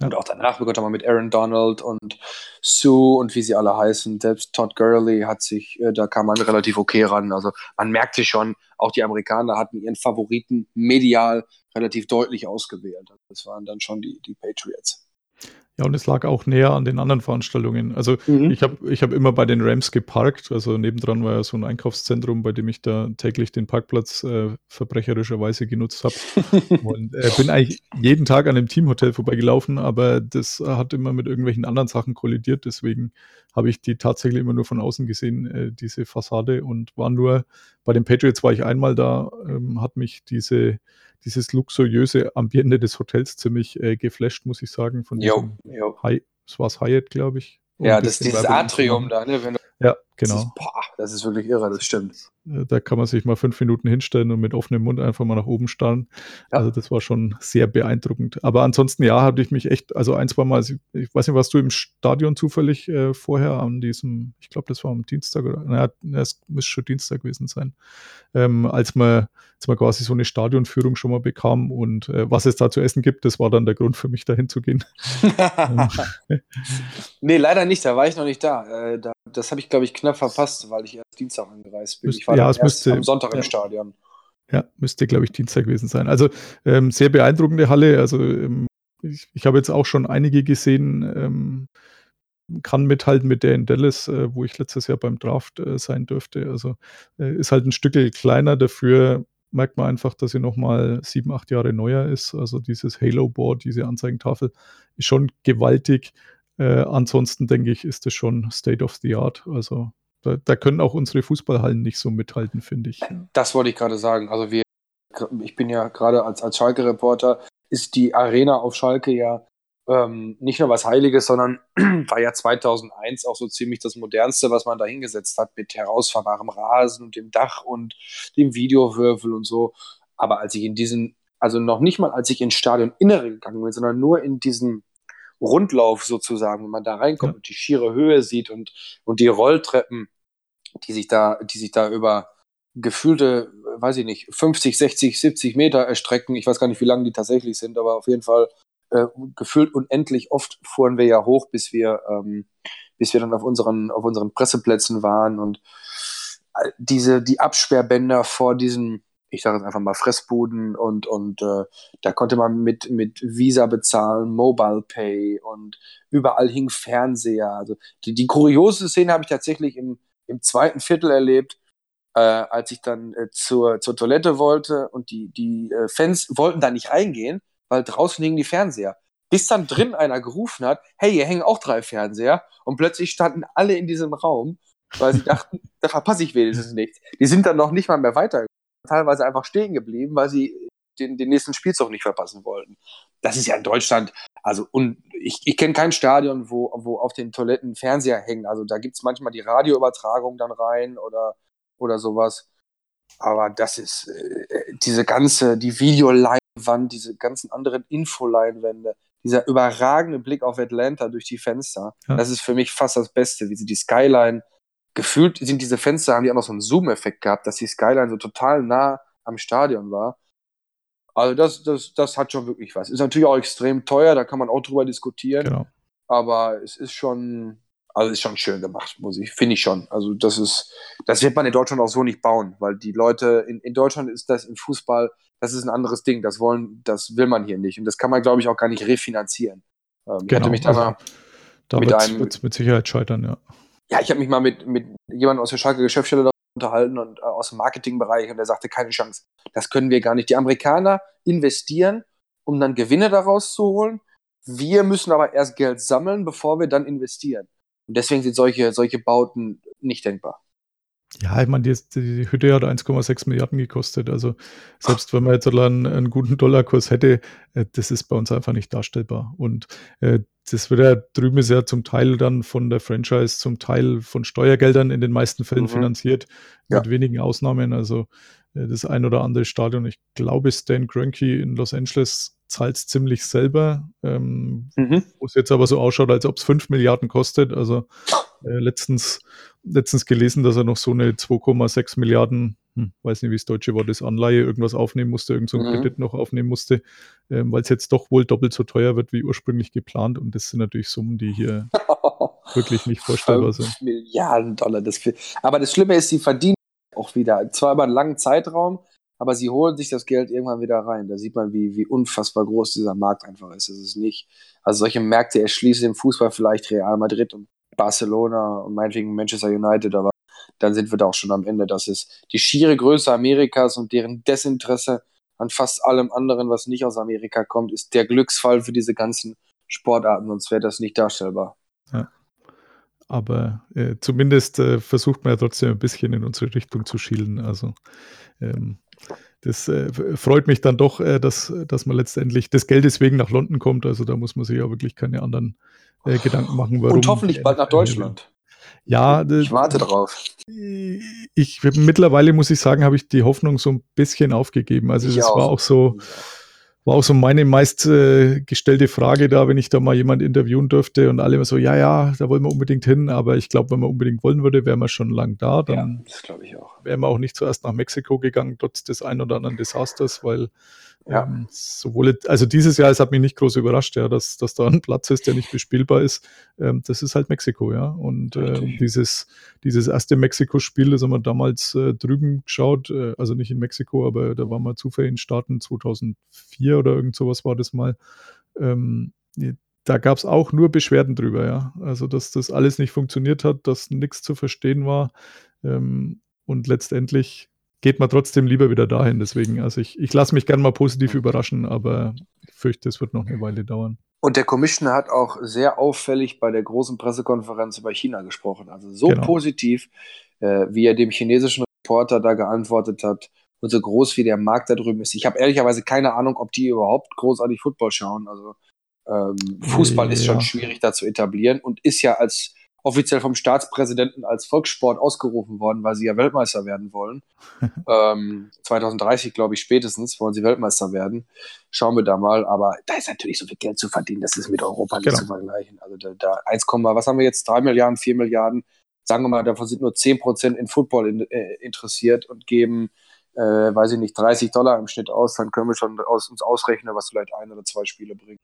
[0.00, 0.06] Ja.
[0.06, 2.18] Und auch danach konnte man mit Aaron Donald und
[2.62, 4.20] Sue und wie sie alle heißen.
[4.20, 7.30] Selbst Todd Gurley hat sich, äh, da kam man relativ okay ran.
[7.30, 11.44] Also man merkte schon, auch die Amerikaner hatten ihren Favoriten medial
[11.76, 13.08] relativ deutlich ausgewählt.
[13.28, 15.06] Das waren dann schon die, die Patriots.
[15.82, 17.92] Ja, und es lag auch näher an den anderen Veranstaltungen.
[17.96, 18.52] Also mhm.
[18.52, 20.52] ich habe ich hab immer bei den Rams geparkt.
[20.52, 24.50] Also nebendran war ja so ein Einkaufszentrum, bei dem ich da täglich den Parkplatz äh,
[24.68, 26.14] verbrecherischerweise genutzt habe.
[26.84, 31.26] und äh, bin eigentlich jeden Tag an dem Teamhotel vorbeigelaufen, aber das hat immer mit
[31.26, 32.64] irgendwelchen anderen Sachen kollidiert.
[32.64, 33.10] Deswegen
[33.52, 36.62] habe ich die tatsächlich immer nur von außen gesehen, äh, diese Fassade.
[36.62, 37.44] Und war nur,
[37.82, 40.78] bei den Patriots war ich einmal da, ähm, hat mich diese
[41.24, 45.04] dieses luxuriöse Ambiente des Hotels ziemlich äh, geflasht, muss ich sagen.
[45.04, 45.98] Von jo, jo.
[46.02, 47.60] High, das war es Hyatt, glaube ich.
[47.78, 49.42] Ja, das ist dieses Atrium da, ne?
[49.44, 50.34] Wenn du, ja, genau.
[50.34, 52.30] Das ist, boah, das ist wirklich irre, das stimmt.
[52.46, 55.34] Äh, da kann man sich mal fünf Minuten hinstellen und mit offenem Mund einfach mal
[55.34, 56.08] nach oben starren.
[56.50, 56.58] Ja.
[56.58, 58.42] Also das war schon sehr beeindruckend.
[58.44, 61.54] Aber ansonsten, ja, hatte ich mich echt, also ein, zwei Mal, ich weiß nicht, warst
[61.54, 65.64] du im Stadion zufällig äh, vorher an diesem, ich glaube, das war am Dienstag oder,
[65.64, 67.74] naja, es müsste schon Dienstag gewesen sein,
[68.34, 69.28] ähm, als man
[69.62, 72.80] als man quasi so eine Stadionführung schon mal bekam und äh, was es da zu
[72.80, 74.84] essen gibt, das war dann der Grund für mich dahin zu gehen.
[77.20, 78.94] nee, leider nicht, da war ich noch nicht da.
[78.94, 82.10] Äh, da das habe ich, glaube ich, knapp verpasst, weil ich erst Dienstag angereist bin.
[82.10, 83.38] Ich war ja, es müsste, am Sonntag ja.
[83.38, 83.94] im Stadion.
[84.50, 86.08] Ja, müsste, glaube ich, Dienstag gewesen sein.
[86.08, 86.28] Also
[86.64, 87.98] ähm, sehr beeindruckende Halle.
[87.98, 88.66] Also ähm,
[89.02, 91.68] ich, ich habe jetzt auch schon einige gesehen, ähm,
[92.62, 96.04] kann mithalten mit der in Dallas, äh, wo ich letztes Jahr beim Draft äh, sein
[96.04, 96.50] dürfte.
[96.50, 96.76] Also
[97.18, 101.50] äh, ist halt ein Stück kleiner, dafür merkt man einfach, dass sie nochmal sieben, acht
[101.50, 102.34] Jahre neuer ist.
[102.34, 104.52] Also dieses Halo-Board, diese Anzeigentafel
[104.96, 106.12] ist schon gewaltig.
[106.58, 109.44] Äh, ansonsten denke ich, ist es schon State of the Art.
[109.46, 109.90] Also
[110.22, 113.00] da, da können auch unsere Fußballhallen nicht so mithalten, finde ich.
[113.32, 114.28] Das wollte ich gerade sagen.
[114.28, 114.62] Also wir,
[115.40, 119.46] ich bin ja gerade als, als Schalke-Reporter ist die Arena auf Schalke ja
[119.88, 124.64] ähm, nicht nur was Heiliges, sondern war ja 2001 auch so ziemlich das Modernste, was
[124.64, 127.94] man da hingesetzt hat, mit herausfahrbarem Rasen und dem Dach und
[128.36, 129.72] dem Videowürfel und so.
[130.16, 133.60] Aber als ich in diesen, also noch nicht mal als ich ins Stadion Innere gegangen
[133.60, 134.84] bin, sondern nur in diesen
[135.42, 137.36] Rundlauf sozusagen, wenn man da reinkommt Ja.
[137.36, 138.72] und die schiere Höhe sieht und,
[139.04, 140.08] und die Rolltreppen,
[140.86, 142.28] die sich da, die sich da über
[142.74, 146.36] gefühlte, weiß ich nicht, 50, 60, 70 Meter erstrecken.
[146.36, 148.48] Ich weiß gar nicht, wie lang die tatsächlich sind, aber auf jeden Fall
[148.90, 152.46] äh, gefühlt unendlich oft fuhren wir ja hoch, bis wir, ähm,
[152.96, 155.60] bis wir dann auf unseren, auf unseren Presseplätzen waren und
[156.78, 159.02] diese, die Absperrbänder vor diesen,
[159.32, 161.64] ich sage jetzt einfach mal Fressbuden und, und äh,
[162.02, 165.78] da konnte man mit, mit Visa bezahlen, Mobile Pay und
[166.10, 167.50] überall hing Fernseher.
[167.50, 171.58] Also die, die kuriose Szene habe ich tatsächlich im, im zweiten Viertel erlebt,
[172.14, 176.60] äh, als ich dann äh, zur, zur Toilette wollte und die, die äh, Fans wollten
[176.60, 177.40] da nicht reingehen,
[177.70, 178.98] weil draußen hingen die Fernseher.
[179.30, 183.44] Bis dann drin einer gerufen hat, hey, hier hängen auch drei Fernseher und plötzlich standen
[183.54, 184.58] alle in diesem Raum,
[184.98, 187.00] weil sie dachten, da verpasse ich wenigstens nichts.
[187.18, 188.44] Die sind dann noch nicht mal mehr weiter,
[188.86, 190.68] teilweise einfach stehen geblieben, weil sie
[190.98, 192.76] den, den nächsten Spielzug nicht verpassen wollten.
[193.22, 197.12] Das ist ja in Deutschland, also und ich, ich kenne kein Stadion, wo, wo auf
[197.12, 198.46] den Toiletten Fernseher hängen.
[198.46, 201.34] Also da gibt es manchmal die Radioübertragung dann rein oder,
[201.78, 202.50] oder sowas.
[203.18, 210.42] Aber das ist äh, diese ganze, die Videoleinwand, diese ganzen anderen Infoleinwände, dieser überragende Blick
[210.42, 212.16] auf Atlanta durch die Fenster, Ja.
[212.16, 214.42] das ist für mich fast das Beste, wie sie die Skyline,
[214.94, 218.10] gefühlt sind diese Fenster, haben die auch noch so einen Zoom-Effekt gehabt, dass die Skyline
[218.10, 220.18] so total nah am Stadion war.
[221.14, 222.88] Also das, das, das hat schon wirklich was.
[222.90, 225.66] Ist natürlich auch extrem teuer, da kann man auch drüber diskutieren, Genau.
[226.08, 227.58] aber es ist schon,
[227.94, 229.86] also ist schon schön gemacht, muss ich, finde ich schon.
[229.90, 230.72] Also das ist,
[231.06, 234.10] das wird man in Deutschland auch so nicht bauen, weil die Leute, in, in Deutschland
[234.10, 237.58] ist das im Fußball, das ist ein anderes Ding, das wollen, das will man hier
[237.58, 239.62] nicht und das kann man, glaube ich, auch gar nicht refinanzieren.
[240.06, 240.96] Ähm, Ich Genau, hatte mich da also- mal,
[241.68, 243.38] Da Mit einem- mit Sicherheit scheitern, ja.
[243.90, 247.22] Ja, ich habe mich mal mit, mit jemandem aus der Schalke Geschäftsstelle unterhalten und äh,
[247.22, 249.22] aus dem Marketingbereich und der sagte, keine Chance.
[249.52, 250.28] Das können wir gar nicht.
[250.30, 252.04] Die Amerikaner investieren,
[252.44, 254.00] um dann Gewinne daraus zu holen.
[254.44, 257.48] Wir müssen aber erst Geld sammeln, bevor wir dann investieren.
[257.86, 260.42] Und deswegen sind solche, solche Bauten nicht denkbar.
[261.20, 264.08] Ja, ich meine, die, die Hütte hat 1,6 Milliarden gekostet.
[264.08, 264.34] Also
[264.78, 267.20] selbst wenn man jetzt einen, einen guten Dollarkurs hätte,
[267.54, 269.34] äh, das ist bei uns einfach nicht darstellbar.
[269.36, 269.66] Und
[270.00, 274.00] äh, das wird ja drüben ist ja zum Teil dann von der Franchise, zum Teil
[274.00, 275.68] von Steuergeldern in den meisten Fällen Mhm.
[275.68, 276.26] finanziert,
[276.68, 276.78] Ja.
[276.78, 277.72] mit wenigen Ausnahmen.
[277.72, 278.06] Also
[278.54, 282.86] äh, das ein oder andere Stadion, ich glaube, Stan Kroenke in Los Angeles zahlt es
[282.86, 285.04] ziemlich selber, ähm, Mhm.
[285.20, 287.52] wo es jetzt aber so ausschaut, als ob es 5 Milliarden kostet.
[287.52, 287.86] Also
[288.44, 289.20] äh, letztens,
[289.62, 293.74] letztens gelesen, dass er noch so eine 2,6 Milliarden, hm, weiß nicht, wie das deutsche
[293.74, 295.64] Wort ist, Anleihe, irgendwas aufnehmen musste, irgend so Mhm.
[295.64, 296.82] Kredit noch aufnehmen musste,
[297.30, 300.18] ähm, weil es jetzt doch wohl doppelt so teuer wird wie ursprünglich geplant.
[300.18, 301.68] Und das sind natürlich Summen, die hier
[302.54, 303.66] wirklich nicht vorstellbar sind.
[303.66, 304.80] 5 Milliarden Dollar.
[304.80, 305.14] Das viel.
[305.42, 306.54] Aber das Schlimme ist, sie verdienen
[306.94, 307.50] auch wieder.
[307.52, 308.80] Zwar über einen langen Zeitraum,
[309.18, 311.08] aber sie holen sich das Geld irgendwann wieder rein.
[311.08, 313.68] Da sieht man, wie, wie unfassbar groß dieser Markt einfach ist.
[313.68, 314.28] Das ist nicht,
[314.62, 319.94] also solche Märkte erschließen im Fußball vielleicht Real Madrid und Barcelona und meinetwegen Manchester United,
[319.94, 320.10] aber
[320.58, 321.66] dann sind wir da auch schon am Ende.
[321.66, 325.02] Das ist die schiere Größe Amerikas und deren Desinteresse
[325.38, 329.36] an fast allem anderen, was nicht aus Amerika kommt, ist der Glücksfall für diese ganzen
[329.66, 331.56] Sportarten, sonst wäre das nicht darstellbar.
[333.12, 337.40] Aber äh, zumindest äh, versucht man ja trotzdem ein bisschen in unsere Richtung zu schielen.
[337.40, 337.74] Also
[338.40, 338.78] ähm,
[339.42, 343.28] das äh, freut mich dann doch, äh, dass, dass man letztendlich des Geldes wegen nach
[343.28, 343.84] London kommt.
[343.84, 345.58] Also da muss man sich ja wirklich keine anderen
[346.06, 346.96] äh, Gedanken machen, warum.
[346.96, 348.30] und hoffentlich bald nach Deutschland.
[348.84, 350.16] Ja, Ich warte drauf.
[351.34, 354.90] ich mittlerweile muss ich sagen, habe ich die Hoffnung so ein bisschen aufgegeben.
[354.90, 355.36] Also Ich das auch.
[355.38, 355.98] war auch so,
[356.84, 360.68] war auch so meine meist äh, gestellte Frage da, wenn ich da mal jemand interviewen
[360.68, 363.70] dürfte und alle immer so, ja, ja, da wollen wir unbedingt hin, aber ich glaube,
[363.70, 365.58] wenn man unbedingt wollen würde, wären wir schon lang da.
[365.58, 366.84] Ja, Dann das glaube ich auch.
[366.84, 370.48] wären wir auch nicht zuerst nach Mexiko gegangen, trotz des ein oder anderen Desasters, weil
[371.06, 371.24] Ja.
[371.24, 374.66] ähm, sowohl, also dieses Jahr, es hat mich nicht groß überrascht, ja, dass, dass da
[374.66, 376.28] ein Platz ist, der nicht bespielbar ist.
[376.58, 377.86] Ähm, das ist halt Mexiko, ja.
[377.86, 379.26] Und ähm, dieses,
[379.64, 384.06] dieses erste Mexiko-Spiel, das haben wir damals äh, drüben geschaut, äh, also nicht in Mexiko,
[384.06, 387.96] aber da waren wir zufällig in Staaten 2004 oder irgend sowas war das mal.
[388.58, 389.12] Ähm,
[389.84, 391.74] da gab es auch nur Beschwerden drüber, ja.
[391.80, 395.12] Also, dass das alles nicht funktioniert hat, dass nichts zu verstehen war.
[395.64, 397.48] Ähm, und letztendlich
[397.82, 399.18] geht man trotzdem lieber wieder dahin.
[399.18, 402.14] Deswegen, also ich, ich lasse mich gerne mal positiv überraschen, aber
[402.46, 403.98] ich fürchte, es wird noch eine Weile dauern.
[404.20, 408.68] Und der Commissioner hat auch sehr auffällig bei der großen Pressekonferenz über China gesprochen.
[408.70, 409.22] Also so Genau.
[409.26, 409.90] positiv,
[410.38, 414.70] äh, wie er dem chinesischen Reporter da geantwortet hat und so groß wie der Markt
[414.70, 415.14] da drüben ist.
[415.16, 418.28] Ich habe ehrlicherweise keine Ahnung, ob die überhaupt großartig Football schauen.
[418.28, 418.54] Also
[419.08, 420.40] ähm, Fußball ist schon Ja.
[420.40, 425.82] schwierig da zu etablieren und ist ja als offiziell vom Staatspräsidenten als Volkssport ausgerufen worden,
[425.84, 427.22] weil sie ja Weltmeister werden wollen.
[427.88, 431.26] ähm, 2030, glaube ich, spätestens wollen sie Weltmeister werden.
[431.70, 432.44] Schauen wir da mal.
[432.44, 435.18] Aber da ist natürlich so viel Geld zu verdienen, das ist mit Europa nicht Genau.
[435.18, 435.78] zu vergleichen.
[435.80, 437.48] Also da, da 1, was haben wir jetzt?
[437.48, 438.64] 3 Milliarden, 4 Milliarden.
[439.04, 442.90] Sagen wir mal, davon sind nur 10 Prozent in Football in, äh, interessiert und geben,
[443.34, 445.34] äh, weiß ich nicht, 30 Dollar im Schnitt aus.
[445.34, 448.40] Dann können wir schon aus, uns ausrechnen, was vielleicht ein oder zwei Spiele bringt.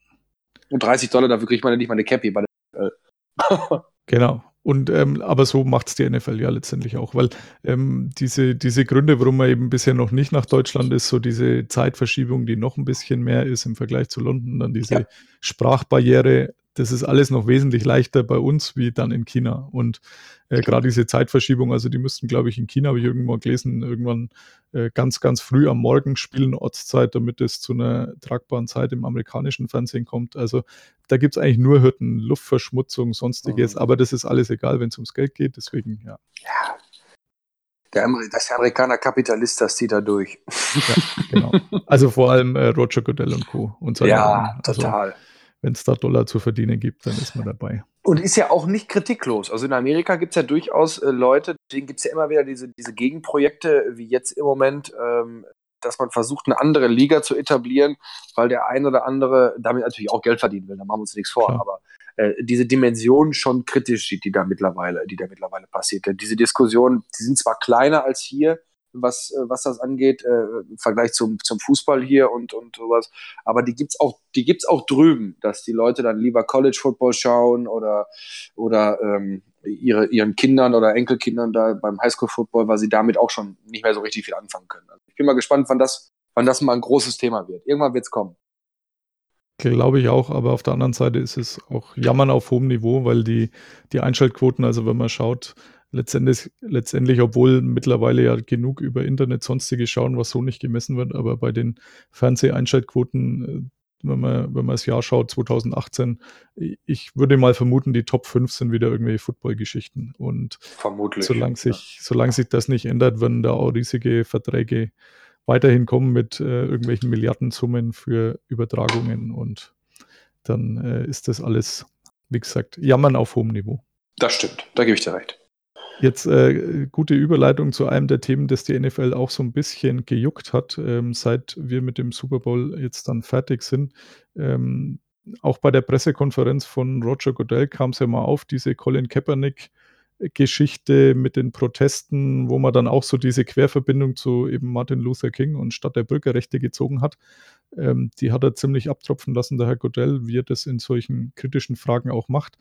[0.70, 2.92] Und 30 Dollar, dafür kriegt man ja nicht mal eine Cappy bei der
[4.08, 4.42] Genau.
[4.62, 7.30] Und ähm, aber so macht es die NFL ja letztendlich auch, weil
[7.64, 11.68] ähm, diese, diese Gründe, warum man eben bisher noch nicht nach Deutschland ist, so diese
[11.68, 15.06] Zeitverschiebung, die noch ein bisschen mehr ist im Vergleich zu London, dann diese Ja.
[15.40, 19.68] Sprachbarriere, das ist alles noch wesentlich leichter bei uns wie dann in China.
[19.72, 20.00] Und
[20.48, 23.82] äh, gerade diese Zeitverschiebung, also die müssten, glaube ich, in China, habe ich irgendwo gelesen,
[23.82, 24.30] irgendwann
[24.72, 29.04] äh, ganz, ganz früh am Morgen spielen, Ortszeit, damit es zu einer tragbaren Zeit im
[29.04, 30.36] amerikanischen Fernsehen kommt.
[30.36, 30.62] Also
[31.08, 33.80] da gibt es eigentlich nur Hürden, Luftverschmutzung, sonstiges, Mhm.
[33.80, 35.56] aber das ist alles egal, wenn es ums Geld geht.
[35.56, 36.18] Deswegen, ja,
[37.94, 40.38] Der, Amer das Amerikaner Kapitalist, das zieht er durch.
[41.30, 41.52] genau.
[41.86, 43.74] Also vor allem äh, Roger Goodell und Co.
[43.80, 44.58] und ja.
[44.62, 45.14] Also, total.
[45.62, 47.82] Wenn es da Dollar zu verdienen gibt, dann ist man dabei.
[48.02, 49.50] Und ist ja auch nicht kritiklos.
[49.50, 52.44] Also in Amerika gibt es ja durchaus äh, Leute, deswegen gibt es ja immer wieder
[52.44, 55.44] diese, diese Gegenprojekte, wie jetzt im Moment, ähm,
[55.80, 57.96] dass man versucht, eine andere Liga zu etablieren,
[58.34, 60.76] weil der ein oder andere damit natürlich auch Geld verdienen will.
[60.76, 61.46] Da machen wir uns nichts vor.
[61.46, 61.60] Klar.
[61.60, 61.80] Aber
[62.16, 66.06] äh, diese Dimension schon kritisch sieht, die da mittlerweile, die da mittlerweile passiert.
[66.06, 68.60] Denn Diese Diskussionen, die sind zwar kleiner als hier,
[68.92, 73.10] was, äh, was das angeht, äh, im Vergleich zum, zum Fußball hier und, und sowas.
[73.44, 77.12] Aber die gibt's auch, die gibt's auch drüben, dass die Leute dann lieber College Football
[77.12, 78.06] schauen oder,
[78.54, 83.30] oder ähm, ihre, ihren Kindern oder Enkelkindern da beim Highschool Football, weil sie damit auch
[83.30, 84.88] schon nicht mehr so richtig viel anfangen können.
[84.88, 87.66] Also ich bin mal gespannt, wann das, wann das mal ein großes Thema wird.
[87.66, 88.36] Irgendwann wird's kommen.
[89.60, 93.04] Glaube ich auch, aber auf der anderen Seite ist es auch Jammern auf hohem Niveau,
[93.04, 93.50] weil die,
[93.92, 95.56] die Einschaltquoten, also wenn man schaut,
[95.90, 101.14] letztendlich, letztendlich, obwohl mittlerweile ja genug über Internet sonstige schauen, was so nicht gemessen wird,
[101.14, 101.76] aber bei den
[102.10, 103.70] Fernseheinschaltquoten, äh,
[104.04, 106.20] wenn man, wenn man das Jahr schaut, 2018,
[106.54, 110.14] ich würde mal vermuten, die Top 5 sind wieder irgendwelche Football-Geschichten.
[110.18, 111.24] Und Vermutlich.
[111.24, 114.92] solange sich, solange sich das nicht ändert, werden da auch riesige Verträge
[115.46, 119.74] weiterhin kommen mit äh, irgendwelchen Milliardensummen für Übertragungen und
[120.44, 121.86] dann äh, ist das alles,
[122.28, 123.82] wie gesagt, Jammern auf hohem Niveau.
[124.18, 125.40] Das stimmt, da gebe ich dir recht.
[126.00, 130.06] Jetzt äh, gute Überleitung zu einem der Themen, das die NFL auch so ein bisschen
[130.06, 133.92] gejuckt hat, ähm, seit wir mit dem Super Bowl jetzt dann fertig sind.
[134.36, 135.00] Ähm,
[135.42, 139.70] auch bei der Pressekonferenz von Roger Goodell kam es ja mal auf, diese Colin Kaepernick
[140.34, 145.30] Geschichte mit den Protesten, wo man dann auch so diese Querverbindung zu eben Martin Luther
[145.30, 147.16] King und Stadt der Bürgerrechte gezogen hat.
[147.76, 151.32] Ähm, die hat er ziemlich abtropfen lassen, der Herr Goodell, wie er das in solchen
[151.36, 152.58] kritischen Fragen auch macht.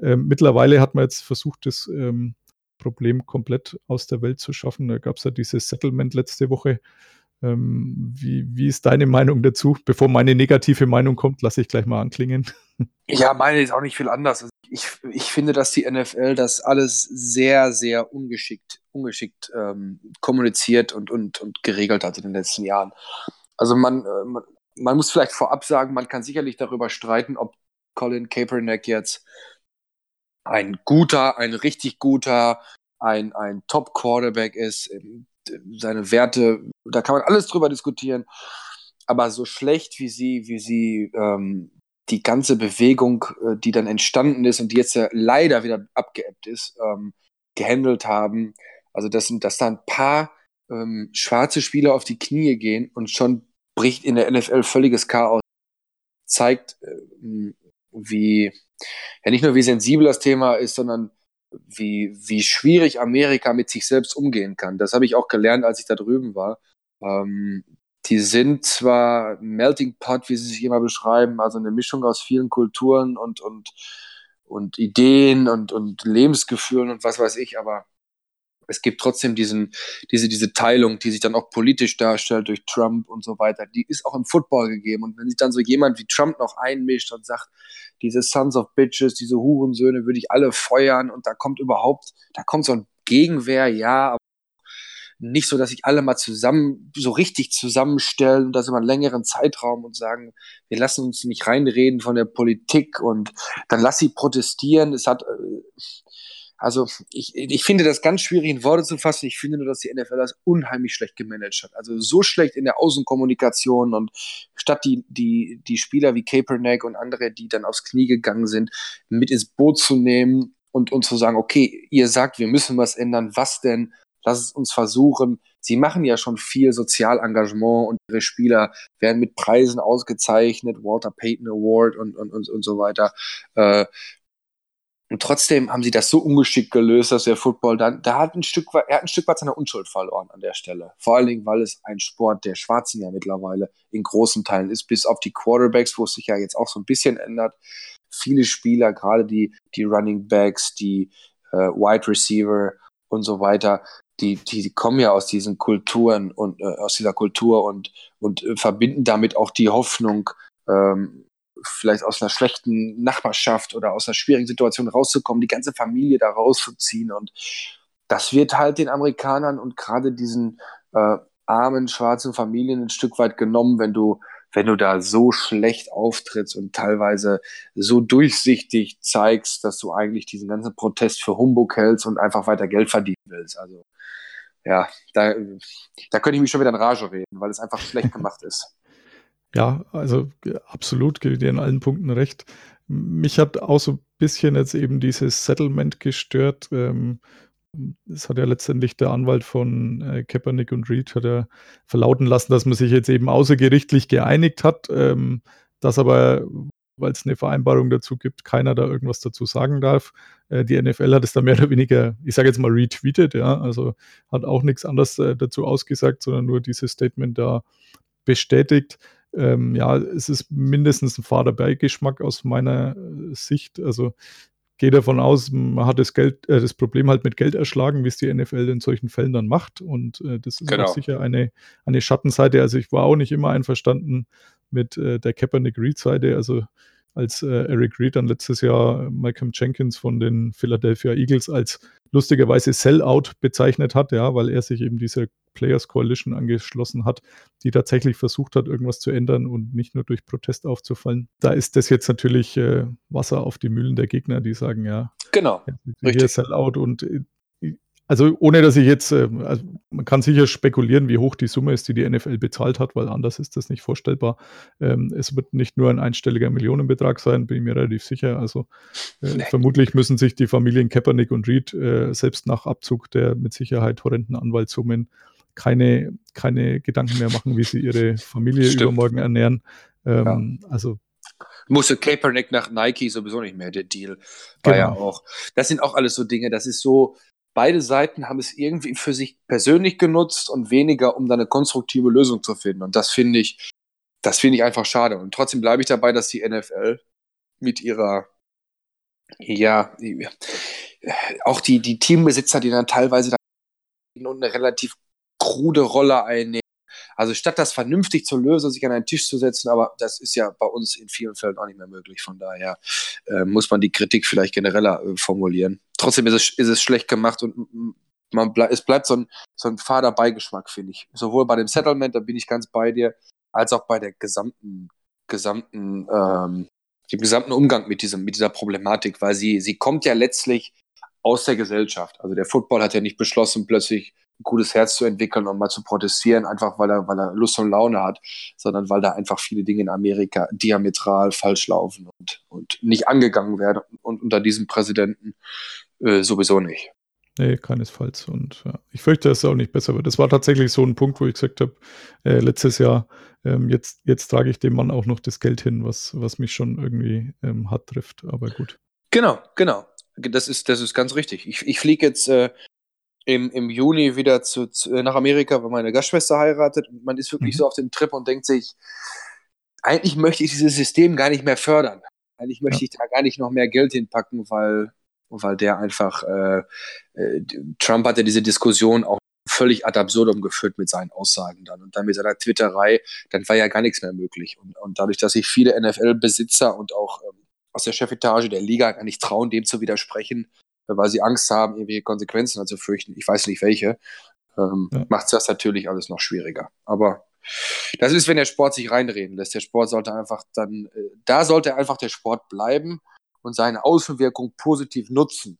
[0.00, 2.34] Ähm, mittlerweile hat man jetzt versucht, das ähm,
[2.78, 4.88] Problem komplett aus der Welt zu schaffen.
[4.88, 6.80] Da gab es ja dieses Settlement letzte Woche.
[7.42, 9.76] Ähm, wie, wie ist deine Meinung dazu?
[9.84, 12.46] Bevor meine negative Meinung kommt, lasse ich gleich mal anklingen.
[13.08, 14.50] Ja, meine ist auch nicht viel anders.
[14.68, 21.10] Ich, ich finde, dass die NFL das alles sehr, sehr ungeschickt, ungeschickt ähm, kommuniziert und,
[21.10, 22.92] und, und geregelt hat in den letzten Jahren.
[23.56, 24.42] Also man, äh, man,
[24.74, 27.54] man muss vielleicht vorab sagen, man kann sicherlich darüber streiten, ob
[27.94, 29.24] Colin Kaepernick jetzt
[30.46, 32.60] ein guter, ein richtig guter,
[32.98, 34.90] ein, ein Top-Quarterback ist.
[34.92, 35.26] Ähm,
[35.78, 38.24] Seine Werte, da kann man alles drüber diskutieren.
[39.06, 41.70] Aber so schlecht wie sie, wie sie ähm,
[42.08, 46.46] die ganze Bewegung, äh, die dann entstanden ist und die jetzt ja leider wieder abgeebbt
[46.48, 47.12] ist, ähm,
[47.54, 48.54] gehandelt haben.
[48.92, 50.32] Also, dass, dass da ein paar
[50.70, 55.42] ähm, schwarze Spieler auf die Knie gehen und schon bricht in der NFL völliges Chaos.
[56.26, 57.52] Zeigt, äh,
[57.92, 58.52] wie,
[59.26, 61.10] ja nicht nur wie sensibel das Thema ist, sondern
[61.50, 64.78] wie, wie schwierig Amerika mit sich selbst umgehen kann.
[64.78, 66.60] Das habe ich auch gelernt, als ich da drüben war.
[67.02, 67.64] Ähm,
[68.06, 72.48] die sind zwar Melting Pot, wie sie sich immer beschreiben, also eine Mischung aus vielen
[72.50, 73.70] Kulturen und, und,
[74.44, 77.84] und Ideen und, und Lebensgefühlen und was weiß ich, aber
[78.66, 79.72] es gibt trotzdem diesen,
[80.10, 83.66] diese, diese Teilung, die sich dann auch politisch darstellt durch Trump und so weiter.
[83.66, 85.04] Die ist auch im Football gegeben.
[85.04, 87.48] Und wenn sich dann so jemand wie Trump noch einmischt und sagt,
[88.02, 92.42] diese Sons of Bitches, diese Hurensöhne würde ich alle feuern und da kommt überhaupt, da
[92.42, 94.18] kommt so ein Gegenwehr, ja, aber
[95.18, 99.24] nicht so, dass sich alle mal zusammen, so richtig zusammenstellen und das über einen längeren
[99.24, 100.34] Zeitraum und sagen,
[100.68, 103.32] wir lassen uns nicht reinreden von der Politik und
[103.68, 104.92] dann lass sie protestieren.
[104.92, 105.22] Es hat,
[106.58, 109.26] also ich, ich finde das ganz schwierig in Worte zu fassen.
[109.26, 111.76] Ich finde nur, dass die NFL das unheimlich schlecht gemanagt hat.
[111.76, 114.10] Also so schlecht in der Außenkommunikation und
[114.54, 118.70] statt die, die, die Spieler wie Kaepernick und andere, die dann aufs Knie gegangen sind,
[119.08, 122.96] mit ins Boot zu nehmen und, und zu sagen, okay, ihr sagt, wir müssen was
[122.96, 123.92] ändern, was denn?
[124.24, 125.40] Lass es uns versuchen.
[125.60, 131.48] Sie machen ja schon viel Sozialengagement und ihre Spieler werden mit Preisen ausgezeichnet, Walter Payton
[131.48, 133.12] Award und, und, und, und so weiter.
[133.54, 133.86] Äh,
[135.08, 138.42] und trotzdem haben sie das so ungeschickt gelöst, dass der Football dann, da hat ein
[138.42, 140.92] Stück weit, er hat ein Stück weit seine Unschuld verloren an der Stelle.
[140.98, 144.84] Vor allen Dingen, weil es ein Sport der Schwarzen ja mittlerweile in großen Teilen ist,
[144.88, 147.54] bis auf die Quarterbacks, wo es sich ja jetzt auch so ein bisschen ändert.
[148.10, 151.10] Viele Spieler, gerade die, die Running Backs, die
[151.52, 152.72] äh, Wide Receiver
[153.08, 153.84] und so weiter,
[154.18, 158.42] die, die, die kommen ja aus diesen Kulturen und äh, aus dieser Kultur und, und
[158.42, 160.30] äh, verbinden damit auch die Hoffnung,
[160.68, 161.25] ähm,
[161.64, 166.30] vielleicht aus einer schlechten Nachbarschaft oder aus einer schwierigen Situation rauszukommen, die ganze Familie da
[166.30, 167.12] rauszuziehen.
[167.12, 167.32] Und
[168.08, 170.60] das wird halt den Amerikanern und gerade diesen
[170.92, 171.16] äh,
[171.46, 174.20] armen schwarzen Familien ein Stück weit genommen, wenn du,
[174.52, 177.40] wenn du da so schlecht auftrittst und teilweise
[177.74, 182.68] so durchsichtig zeigst, dass du eigentlich diesen ganzen Protest für Humbug hältst und einfach weiter
[182.68, 183.58] Geld verdienen willst.
[183.58, 183.84] Also
[184.64, 185.34] ja, da,
[186.10, 188.75] da könnte ich mich schon wieder in Rage reden, weil es einfach schlecht gemacht ist.
[189.54, 190.28] Ja, also
[190.66, 192.44] absolut, gebe dir in allen Punkten recht.
[192.88, 196.68] Mich hat auch so ein bisschen jetzt eben dieses Settlement gestört.
[196.72, 197.20] Ähm,
[198.06, 201.46] das hat ja letztendlich der Anwalt von äh, Kaepernick und Reed hat ja
[201.86, 205.42] verlauten lassen, dass man sich jetzt eben außergerichtlich geeinigt hat, ähm,
[205.80, 206.44] dass aber,
[206.96, 210.12] weil es eine Vereinbarung dazu gibt, keiner da irgendwas dazu sagen darf.
[210.48, 213.60] Äh, die NFL hat es da mehr oder weniger, ich sage jetzt mal retweetet, ja,
[213.60, 213.94] also
[214.30, 217.62] hat auch nichts anderes äh, dazu ausgesagt, sondern nur dieses Statement da
[218.24, 218.98] bestätigt
[219.36, 223.80] ähm, ja, es ist mindestens ein fader Beigeschmack aus meiner äh, Sicht.
[223.80, 224.14] Also
[224.78, 228.08] gehe davon aus, man hat das Geld, äh, das Problem halt mit Geld erschlagen, wie
[228.08, 229.80] es die NFL in solchen Fällen dann macht.
[229.80, 230.84] Und äh, das ist genau.
[230.84, 231.52] auch sicher eine,
[231.84, 232.60] eine Schattenseite.
[232.60, 234.26] Also ich war auch nicht immer einverstanden
[234.70, 236.34] mit äh, der Kaepernick-Reed-Seite.
[236.36, 236.64] Also
[237.14, 241.80] als äh, Eric Reed dann letztes Jahr Malcolm Jenkins von den Philadelphia Eagles als
[242.16, 247.20] lustigerweise Sellout bezeichnet hat, ja, weil er sich eben dieser Players Coalition angeschlossen hat,
[247.62, 251.28] die tatsächlich versucht hat, irgendwas zu ändern und nicht nur durch Protest aufzufallen.
[251.40, 255.12] Da ist das jetzt natürlich äh, Wasser auf die Mühlen der Gegner, die sagen, ja,
[255.30, 256.32] genau, hier richtig.
[256.32, 257.20] Sellout und äh,
[258.06, 261.72] also ohne dass ich jetzt, äh, also man kann sicher spekulieren, wie hoch die Summe
[261.72, 264.36] ist, die die NFL bezahlt hat, weil anders ist das nicht vorstellbar.
[264.80, 268.38] Ähm, es wird nicht nur ein einstelliger Millionenbetrag sein, bin ich mir relativ sicher.
[268.38, 268.66] Also
[269.22, 269.44] äh, nee.
[269.48, 274.04] vermutlich müssen sich die Familien Kaepernick und Reed äh, selbst nach Abzug der mit Sicherheit
[274.04, 275.08] horrenden Anwaltssummen
[275.54, 278.82] keine, keine Gedanken mehr machen, wie sie ihre Familie Stimmt.
[278.82, 279.62] übermorgen ernähren.
[280.04, 280.68] Ähm, ja.
[280.68, 280.98] Also
[281.68, 284.18] musste Kaepernick nach Nike sowieso nicht mehr, der Deal
[284.62, 284.76] war genau.
[284.76, 285.24] ja auch.
[285.54, 287.16] Das sind auch alles so Dinge, das ist so,
[287.56, 292.10] beide Seiten haben es irgendwie für sich persönlich genutzt und weniger, um da eine konstruktive
[292.10, 292.82] Lösung zu finden.
[292.82, 293.72] Und das finde ich,
[294.22, 295.18] das finde ich einfach schade.
[295.18, 297.00] Und trotzdem bleibe ich dabei, dass die NFL
[297.58, 298.26] mit ihrer,
[299.38, 299.96] ja,
[301.46, 303.34] auch die, die Teambesitzer, die dann teilweise
[304.14, 304.94] eine relativ
[305.38, 306.60] krude Rolle einnehmen,
[307.16, 310.34] also statt das vernünftig zu lösen, sich an einen Tisch zu setzen, aber das ist
[310.36, 312.22] ja bei uns in vielen Fällen auch nicht mehr möglich.
[312.22, 312.78] Von daher
[313.26, 315.80] äh, muss man die Kritik vielleicht genereller äh, formulieren.
[315.98, 317.54] Trotzdem ist es, ist es schlecht gemacht und
[318.32, 321.08] man ble es bleibt so ein, so ein fader Beigeschmack, finde ich.
[321.14, 323.14] Sowohl bei dem Settlement, da bin ich ganz bei dir,
[323.52, 324.88] als auch bei der gesamten,
[325.26, 326.68] gesamten, ähm,
[327.10, 330.74] dem gesamten Umgang mit diesem, mit dieser Problematik, weil sie, sie kommt ja letztlich
[331.22, 332.20] aus der Gesellschaft.
[332.20, 335.82] Also der Football hat ja nicht beschlossen, plötzlich gutes Herz zu entwickeln und mal zu
[335.82, 338.18] protestieren, einfach weil er, weil er Lust und Laune hat,
[338.56, 343.58] sondern weil da einfach viele Dinge in Amerika diametral falsch laufen und, und nicht angegangen
[343.58, 345.34] werden und unter diesem Präsidenten
[346.00, 346.90] äh, sowieso nicht.
[347.38, 348.26] Nee, keinesfalls.
[348.28, 350.06] Und ja, ich fürchte, dass es auch nicht besser wird.
[350.06, 351.74] Das war tatsächlich so ein Punkt, wo ich gesagt habe,
[352.24, 353.08] äh, letztes Jahr,
[353.44, 356.54] ähm, jetzt, jetzt trage ich dem Mann auch noch das Geld hin, was, was mich
[356.54, 358.24] schon irgendwie ähm, hart trifft.
[358.24, 358.78] Aber gut.
[359.10, 359.86] Genau, genau.
[360.16, 361.46] Das ist, das ist ganz richtig.
[361.46, 362.50] Ich, ich fliege jetzt äh,
[363.26, 366.88] im, im Juni wieder zu, zu, äh, nach Amerika, weil meine Gastschwester heiratet.
[366.88, 367.58] Und man ist wirklich mhm.
[367.58, 368.74] so auf dem Trip und denkt sich,
[369.82, 372.02] eigentlich möchte ich dieses System gar nicht mehr fördern.
[372.38, 372.84] Eigentlich möchte ja.
[372.84, 374.92] ich da gar nicht noch mehr Geld hinpacken, weil,
[375.28, 376.62] weil der einfach, äh,
[377.14, 377.42] äh,
[377.80, 381.82] Trump hatte diese Diskussion auch völlig ad absurdum geführt mit seinen Aussagen dann.
[381.82, 383.00] Und dann mit seiner Twitterei,
[383.30, 384.56] dann war ja gar nichts mehr möglich.
[384.60, 388.92] Und, und dadurch, dass sich viele NFL-Besitzer und auch ähm, aus der Chefetage der Liga
[388.92, 390.48] gar nicht trauen, dem zu widersprechen,
[390.86, 393.14] weil sie Angst haben, irgendwelche Konsequenzen zu fürchten.
[393.16, 393.98] Ich weiß nicht welche.
[394.56, 395.04] Ähm, ja.
[395.08, 396.70] Macht das natürlich alles noch schwieriger.
[396.84, 397.24] Aber
[397.98, 399.54] das ist, wenn der Sport sich reinreden lässt.
[399.54, 403.00] Der Sport sollte einfach dann, äh, da sollte einfach der Sport bleiben
[403.42, 405.58] und seine Außenwirkung positiv nutzen.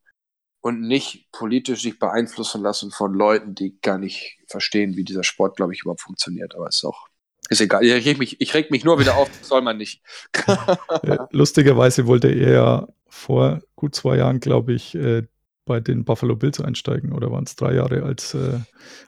[0.62, 5.57] und nicht politisch sich beeinflussen lassen von Leuten, die gar nicht verstehen, wie dieser Sport,
[5.57, 6.57] glaube ich, überhaupt funktioniert.
[6.57, 7.07] Aber ist auch,
[7.49, 7.85] ist egal.
[7.85, 10.03] Ich reg mich, ich reg mich nur wieder auf, das soll man nicht.
[11.31, 15.25] Lustigerweise wollte er ja vor gut zwei Jahren, glaube ich, äh,
[15.67, 18.61] bei den Buffalo Bills einsteigen oder waren es drei Jahre, als, äh,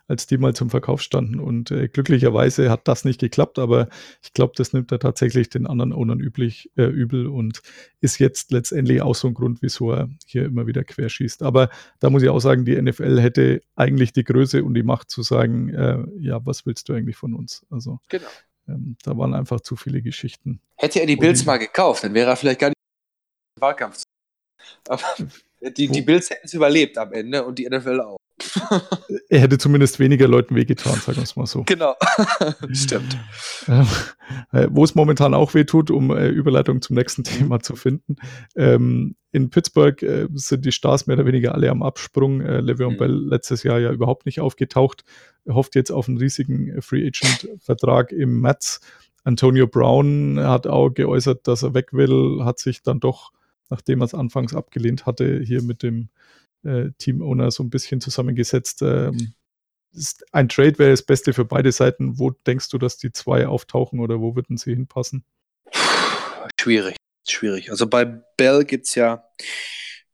[0.09, 1.39] als die mal zum Verkauf standen.
[1.39, 3.89] Und äh, glücklicherweise hat das nicht geklappt, aber
[4.23, 7.63] ich glaube, das nimmt er tatsächlich den anderen Ownern üblich, äh, übel und
[8.01, 11.45] ist jetzt letztendlich auch so ein Grund, wieso er hier immer wieder querschießt.
[11.45, 11.71] Aber
[12.01, 15.23] da muss ich auch sagen, die NFL hätte eigentlich die Größe und die Macht zu
[15.23, 17.65] sagen, äh, ja, was willst du eigentlich von uns?
[17.71, 18.27] Also Genau.
[18.67, 20.61] ähm, da waren einfach zu viele Geschichten.
[20.75, 22.78] Hätte er die Bills mal gekauft, dann wäre er vielleicht gar nicht
[23.61, 24.03] Wahlkampf.
[24.89, 25.03] Aber
[25.77, 28.19] die, die Bills hätten es überlebt am Ende und die NFL auch.
[29.31, 31.65] Er hätte zumindest weniger Leuten wehgetan, sagen wir es mal so.
[31.65, 31.95] Genau.
[32.73, 33.19] Stimmt.
[33.67, 33.87] Ähm,
[34.53, 38.17] äh, Wo es momentan auch weh tut, um äh, Überleitung zum nächsten Thema zu finden.
[38.57, 42.41] Ähm, in Pittsburgh äh, sind die Stars mehr oder weniger alle am Absprung.
[42.41, 42.97] Äh, Le'Veon Mhm.
[42.97, 45.05] Bell letztes Jahr ja überhaupt nicht aufgetaucht.
[45.45, 48.81] Er hofft jetzt auf einen riesigen äh, Free Agent Vertrag im Mets.
[49.25, 53.33] Antonio Brown hat auch geäußert, dass er weg will, hat sich dann doch,
[53.69, 56.09] nachdem er es anfangs abgelehnt hatte, hier mit dem
[56.65, 58.83] äh, Team-Owner so ein bisschen zusammengesetzt.
[58.83, 59.35] Ähm,
[59.93, 62.19] ist ein Trade wäre das Beste für beide Seiten.
[62.19, 65.25] Wo denkst du, dass die zwei auftauchen oder wo würden sie hinpassen?
[66.61, 66.97] Schwierig,
[67.27, 67.71] schwierig.
[67.71, 69.25] Also bei Bell gibt es ja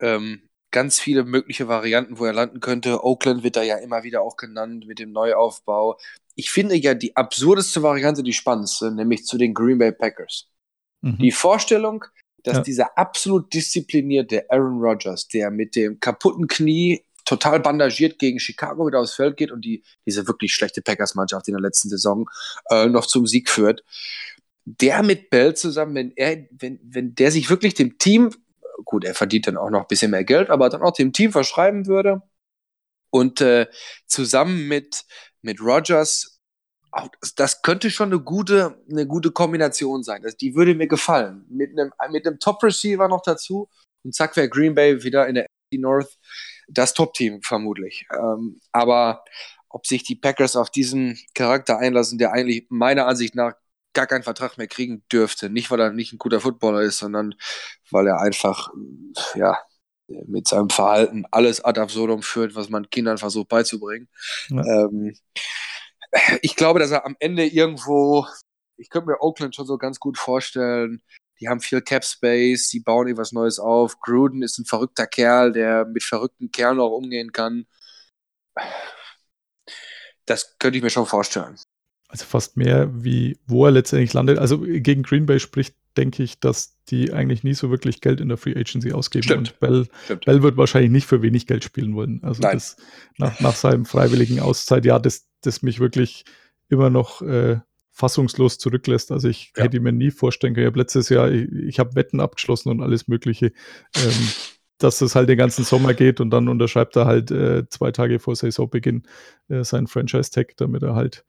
[0.01, 3.05] ähm, ganz viele mögliche Varianten, wo er landen könnte.
[3.05, 5.99] Oakland wird da ja immer wieder auch genannt mit dem Neuaufbau.
[6.35, 10.51] Ich finde ja die absurdeste Variante die spannendste, nämlich zu den Green Bay Packers.
[11.01, 11.19] Mhm.
[11.19, 12.05] Die Vorstellung,
[12.45, 12.63] dass Ja.
[12.63, 19.01] dieser absolut disziplinierte Aaron Rodgers, der mit dem kaputten Knie total bandagiert gegen Chicago wieder
[19.01, 22.29] aufs Feld geht und die, diese wirklich schlechte Packers-Mannschaft in der letzten Saison
[22.71, 23.83] äh, noch zum Sieg führt,
[24.67, 28.31] der mit Bell zusammen, wenn er, wenn, wenn der sich wirklich dem Team,
[28.85, 31.33] gut, er verdient dann auch noch ein bisschen mehr Geld, aber dann auch dem Team
[31.33, 32.23] verschreiben würde
[33.11, 33.67] und äh,
[34.07, 35.05] zusammen mit,
[35.41, 36.34] mit Rodgers,
[36.95, 40.23] auch, das, könnte schon eine gute, eine gute Kombination sein.
[40.23, 41.45] Das, die würde mir gefallen.
[41.49, 43.69] Mit einem, mit einem Top-Receiver noch dazu
[44.05, 46.19] und zack wäre Green Bay wieder in der NFC North
[46.69, 48.07] das Top-Team vermutlich.
[48.13, 49.25] Ähm, aber
[49.69, 53.55] ob sich die Packers auf diesen Charakter einlassen, der eigentlich meiner Ansicht nach
[53.93, 55.51] gar keinen Vertrag mehr kriegen dürfte.
[55.51, 57.35] Nicht, weil er nicht ein guter Footballer ist, sondern
[57.91, 58.73] weil er einfach,
[59.35, 59.59] ja,
[60.07, 64.09] mit seinem Verhalten alles ad absurdum führt, was man Kindern versucht beizubringen.
[64.49, 64.63] Ja.
[64.65, 65.17] Ähm,
[66.43, 68.27] ich glaube, dass er am Ende irgendwo,
[68.77, 71.03] ich könnte mir Oakland schon so ganz gut vorstellen,
[71.41, 73.99] die haben viel Cap Space, die bauen irgendwas Neues auf.
[74.01, 77.67] Gruden ist ein verrückter Kerl, der mit verrückten Kerlen auch umgehen kann.
[80.27, 81.57] Das könnte ich mir schon vorstellen.
[82.09, 84.39] Also fast mehr, wie wo er letztendlich landet.
[84.39, 88.29] Also gegen Green Bay spricht, denke ich, dass die eigentlich nie so wirklich Geld in
[88.29, 89.25] der Free Agency ausgeben.
[89.25, 89.53] Stimmt.
[89.53, 90.25] Und Bell, Stimmt.
[90.27, 92.21] Bell wird wahrscheinlich nicht für wenig Geld spielen wollen.
[92.23, 92.77] Also das
[93.19, 96.25] nach, nach seinem freiwilligen Auszeit, ja, das, das mich wirklich
[96.69, 97.61] immer noch äh,
[97.93, 99.13] fassungslos zurücklässt.
[99.13, 99.65] Also ich Ja.
[99.65, 100.67] hätte mir nie vorstellen können.
[100.67, 103.53] Ich habe letztes Jahr, ich, ich habe Wetten abgeschlossen und alles Mögliche,
[103.97, 104.29] ähm,
[104.79, 108.19] dass das halt den ganzen Sommer geht und dann unterschreibt er halt äh, zwei Tage
[108.19, 109.05] vor Saisonbeginn
[109.49, 111.25] äh, seinen Franchise-Tag, damit er halt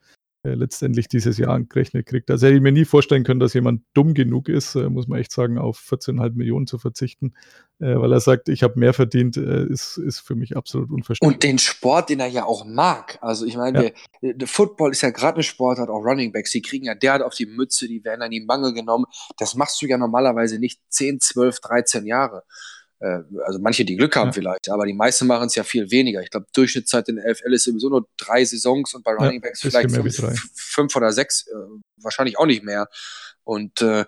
[0.46, 2.30] äh, letztendlich dieses Jahr angerechnet kriegt.
[2.30, 5.20] Also hätte ich mir nie vorstellen können, dass jemand dumm genug ist, äh, muss man
[5.20, 7.34] echt sagen, auf 14,5 Millionen zu verzichten,
[7.80, 11.36] äh, weil er sagt, ich habe mehr verdient, äh, ist, ist für mich absolut unverständlich.
[11.36, 13.18] Und den Sport, den er ja auch mag.
[13.22, 13.92] Also ich meine, Ja.
[14.22, 16.94] der, der Football ist ja gerade ein Sport, hat auch Running Backs, die kriegen ja
[16.94, 19.06] derart auf die Mütze, die werden an die Mangel genommen.
[19.38, 22.44] Das machst du ja normalerweise nicht 10, 12, 13 Jahre.
[23.06, 24.34] Äh, Also manche, die Glück haben Ja.
[24.34, 26.22] vielleicht, aber die meisten machen es ja viel weniger.
[26.22, 29.42] Ich glaube, Durchschnittszeit in der LFL ist sowieso nur drei Saisons und bei Ja, Running
[29.42, 31.54] Backs vielleicht fünf, fünf oder sechs, äh,
[32.02, 32.88] wahrscheinlich auch nicht mehr.
[33.44, 34.06] Und äh,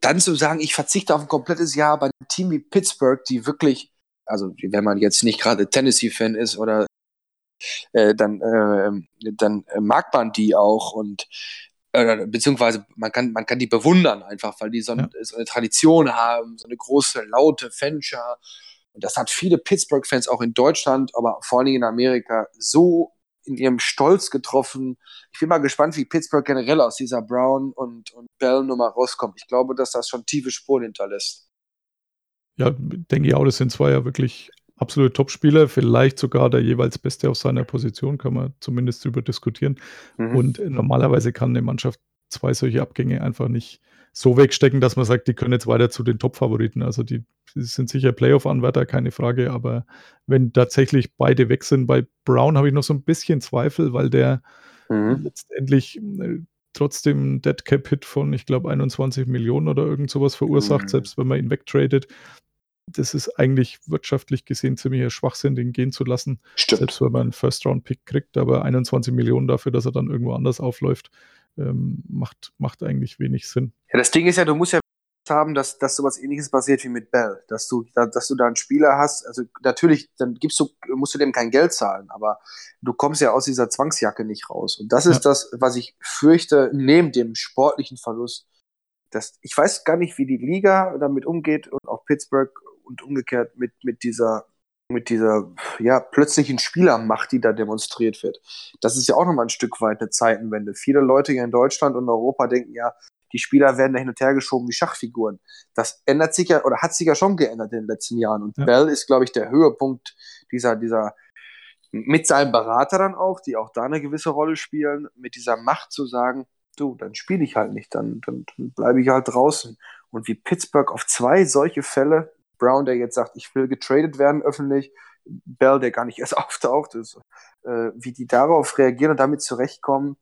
[0.00, 3.46] dann zu sagen, ich verzichte auf ein komplettes Jahr bei einem Team wie Pittsburgh, die
[3.46, 3.92] wirklich,
[4.24, 6.86] also wenn man jetzt nicht gerade Tennessee-Fan ist oder
[7.92, 11.26] äh, dann, äh, dann mag man die auch und
[11.96, 15.46] äh, beziehungsweise man kann, man kann die bewundern einfach, weil die so, ein, so eine
[15.46, 18.38] Tradition haben, so eine große, laute Fanschar.
[18.92, 23.12] Und das hat viele Pittsburgh-Fans auch in Deutschland, aber vor allen Dingen in Amerika so
[23.44, 24.98] in ihrem Stolz getroffen.
[25.32, 29.34] Ich bin mal gespannt, wie Pittsburgh generell aus dieser Brown- und, und Bell-Nummer rauskommt.
[29.38, 31.48] Ich glaube, dass das schon tiefe Spuren hinterlässt.
[32.56, 36.98] Ja, denke ich auch, das sind zwei ja wirklich absolute Topspieler, vielleicht sogar der jeweils
[36.98, 39.76] Beste auf seiner Position, kann man zumindest drüber diskutieren.
[40.18, 40.36] Mhm.
[40.36, 43.80] Und normalerweise kann eine Mannschaft zwei solche Abgänge einfach nicht
[44.12, 46.82] so wegstecken, dass man sagt, die können jetzt weiter zu den Top-Favoriten.
[46.82, 47.24] Also die,
[47.54, 49.86] sind sicher Playoff-Anwärter, keine Frage, aber
[50.26, 54.10] wenn tatsächlich beide weg sind, bei Brown habe ich noch so ein bisschen Zweifel, weil
[54.10, 54.42] der
[54.88, 55.22] Mhm.
[55.24, 56.38] letztendlich äh,
[56.72, 60.88] trotzdem Dead Cap Hit von, ich glaube, 21 Millionen oder irgend sowas verursacht, Mhm.
[60.88, 62.06] selbst wenn man ihn wegtradet.
[62.86, 66.40] Das ist eigentlich wirtschaftlich gesehen ziemlicher Schwachsinn, den gehen zu lassen.
[66.54, 66.78] Stimmt.
[66.78, 70.60] Selbst wenn man einen First-Round-Pick kriegt, aber 21 Millionen dafür, dass er dann irgendwo anders
[70.60, 71.10] aufläuft,
[71.58, 73.72] ähm, macht, macht eigentlich wenig Sinn.
[73.92, 74.80] Ja, das Ding ist ja, du musst ja
[75.28, 77.42] haben, dass, dass sowas ähnliches passiert wie mit Bell.
[77.48, 81.14] Dass du, da, dass du da einen Spieler hast, also natürlich, dann gibst du, musst
[81.14, 82.38] du dem kein Geld zahlen, aber
[82.80, 84.78] du kommst ja aus dieser Zwangsjacke nicht raus.
[84.78, 85.30] Und das ist Ja.
[85.30, 88.46] das, was ich fürchte, neben dem sportlichen Verlust.
[89.10, 92.52] Das, ich weiß gar nicht, wie die Liga damit umgeht und auch Pittsburgh
[92.86, 94.46] und umgekehrt mit, mit dieser,
[94.88, 98.40] mit dieser, ja, plötzlichen Spielermacht, die da demonstriert wird.
[98.80, 100.74] Das ist ja auch nochmal ein Stück weit eine Zeitenwende.
[100.74, 102.92] Viele Leute hier in Deutschland und Europa denken ja,
[103.32, 105.40] die Spieler werden da hin und her geschoben wie Schachfiguren.
[105.74, 108.42] Das ändert sich ja, oder hat sich ja schon geändert in den letzten Jahren.
[108.42, 108.64] Und Ja.
[108.64, 110.14] Bell ist, glaube ich, der Höhepunkt
[110.52, 111.14] dieser, dieser,
[111.90, 115.92] mit seinem Berater dann auch, die auch da eine gewisse Rolle spielen, mit dieser Macht
[115.92, 119.76] zu sagen, du, dann spiele ich halt nicht, dann, dann, dann bleibe ich halt draußen.
[120.10, 124.42] Und wie Pittsburgh auf zwei solche Fälle, Brown, der jetzt sagt, ich will getradet werden
[124.42, 124.92] öffentlich,
[125.24, 127.18] Bell, der gar nicht erst auftaucht, ist,
[127.64, 130.16] äh, wie die darauf reagieren und damit zurechtkommen,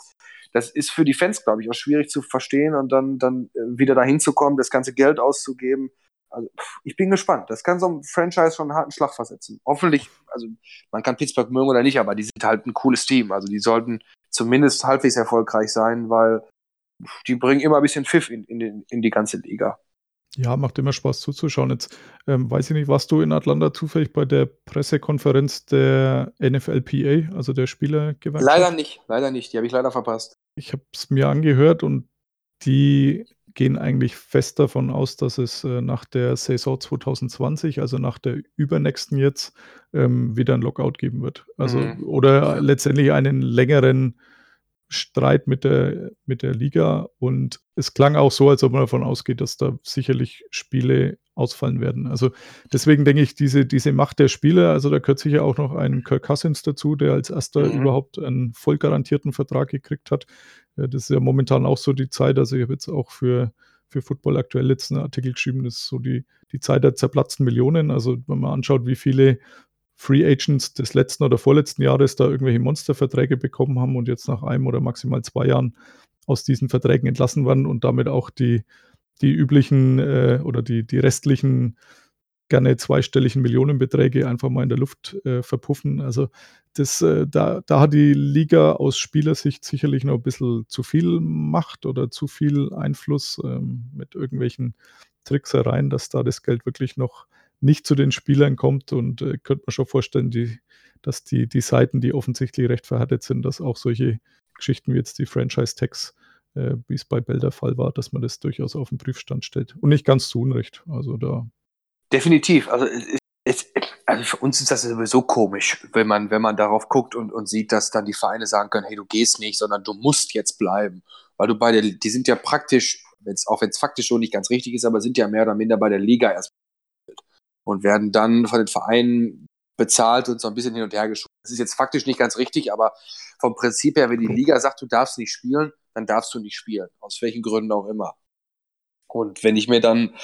[0.55, 3.79] das ist für die Fans, glaube ich, auch schwierig zu verstehen und dann, dann äh,
[3.79, 5.91] wieder dahin zu kommen, das ganze Geld auszugeben.
[6.31, 6.49] Also,
[6.85, 7.51] ich bin gespannt.
[7.51, 9.61] Das kann so ein Franchise schon einen harten Schlag versetzen.
[9.67, 10.47] Hoffentlich, also
[10.93, 13.33] man kann Pittsburgh mögen oder nicht, aber die sind halt ein cooles Team.
[13.33, 16.43] Also die sollten zumindest halbwegs erfolgreich sein, weil
[17.27, 19.79] die bringen immer ein bisschen Pfiff in, in, in die ganze Liga.
[20.37, 21.71] Ja, macht immer Spaß zuzuschauen.
[21.71, 27.35] Jetzt ähm, weiß ich nicht, warst du in Atlanta zufällig bei der Pressekonferenz der NFLPA,
[27.37, 28.45] also der Spielergewerkschaft?
[28.45, 29.53] Leider nicht, leider nicht.
[29.53, 30.37] Die habe ich leider verpasst.
[30.57, 32.09] Ich habe es mir angehört und
[32.63, 38.19] die gehen eigentlich fest davon aus, dass es äh, nach der Saison 2020, also nach
[38.19, 39.55] der übernächsten jetzt,
[39.93, 41.47] ähm, wieder ein Lockout geben wird.
[41.57, 42.03] Also Mhm.
[42.03, 44.19] oder letztendlich einen längeren
[44.89, 49.03] Streit mit der, mit der Liga und es klang auch so, als ob man davon
[49.03, 52.07] ausgeht, dass da sicherlich Spiele ausfallen werden.
[52.07, 52.31] Also
[52.73, 56.05] deswegen denke ich, diese, diese Macht der Spieler, also da gehört sicher auch noch ein
[56.05, 57.81] Kirk Cousins dazu, der als erster Mhm.
[57.83, 60.27] überhaupt einen voll garantierten Vertrag gekriegt hat.
[60.77, 63.53] Das ist ja momentan auch so die Zeit, also ich habe jetzt auch für,
[63.89, 67.45] für Football aktuell jetzt einen Artikel geschrieben, das ist so die, die Zeit der zerplatzten
[67.45, 67.91] Millionen.
[67.91, 69.39] Also wenn man anschaut, wie viele
[69.97, 74.43] Free Agents des letzten oder vorletzten Jahres da irgendwelche Monsterverträge bekommen haben und jetzt nach
[74.43, 75.77] einem oder maximal zwei Jahren
[76.27, 78.65] aus diesen Verträgen entlassen werden und damit auch die,
[79.21, 81.77] die üblichen äh, oder die, die restlichen
[82.49, 86.01] gerne zweistelligen Millionenbeträge einfach mal in der Luft äh, verpuffen.
[86.01, 86.29] Also
[86.75, 91.21] das, äh, da, da hat die Liga aus Spielersicht sicherlich noch ein bisschen zu viel
[91.21, 94.75] Macht oder zu viel Einfluss ähm, mit irgendwelchen
[95.25, 97.27] Tricksereien, dass da das Geld wirklich noch
[97.61, 100.59] nicht zu den Spielern kommt und äh, könnte man schon vorstellen, die,
[101.03, 104.21] dass die, die Seiten, die offensichtlich recht verhärtet sind, dass auch solche
[104.55, 106.15] Geschichten wie jetzt die Franchise-Tags,
[106.55, 109.45] äh, wie es bei Bell der Fall war, dass man das durchaus auf den Prüfstand
[109.45, 109.77] stellt.
[109.81, 110.83] Und nicht ganz zu Unrecht.
[110.89, 111.47] Also da.
[112.13, 112.69] Definitiv.
[112.69, 112.87] Also,
[113.45, 113.67] es,
[114.07, 117.49] also für uns ist das sowieso komisch, wenn man, wenn man darauf guckt und, und
[117.49, 120.59] sieht, dass dann die Vereine sagen können, hey, du gehst nicht, sondern du musst jetzt
[120.59, 121.03] bleiben.
[121.37, 124.33] Weil du bei der, die sind ja praktisch, wenn's, auch wenn es faktisch schon nicht
[124.33, 126.53] ganz richtig ist, aber sind ja mehr oder minder bei der Liga erst
[127.65, 129.47] und werden dann von den Vereinen
[129.77, 131.35] bezahlt und so ein bisschen hin und her geschoben.
[131.43, 132.93] Das ist jetzt faktisch nicht ganz richtig, aber
[133.41, 136.57] vom Prinzip her, wenn die Liga sagt, du darfst nicht spielen, dann darfst du nicht
[136.57, 136.89] spielen.
[137.01, 138.15] Aus welchen Gründen auch immer.
[139.09, 140.15] Und wenn ich mir dann,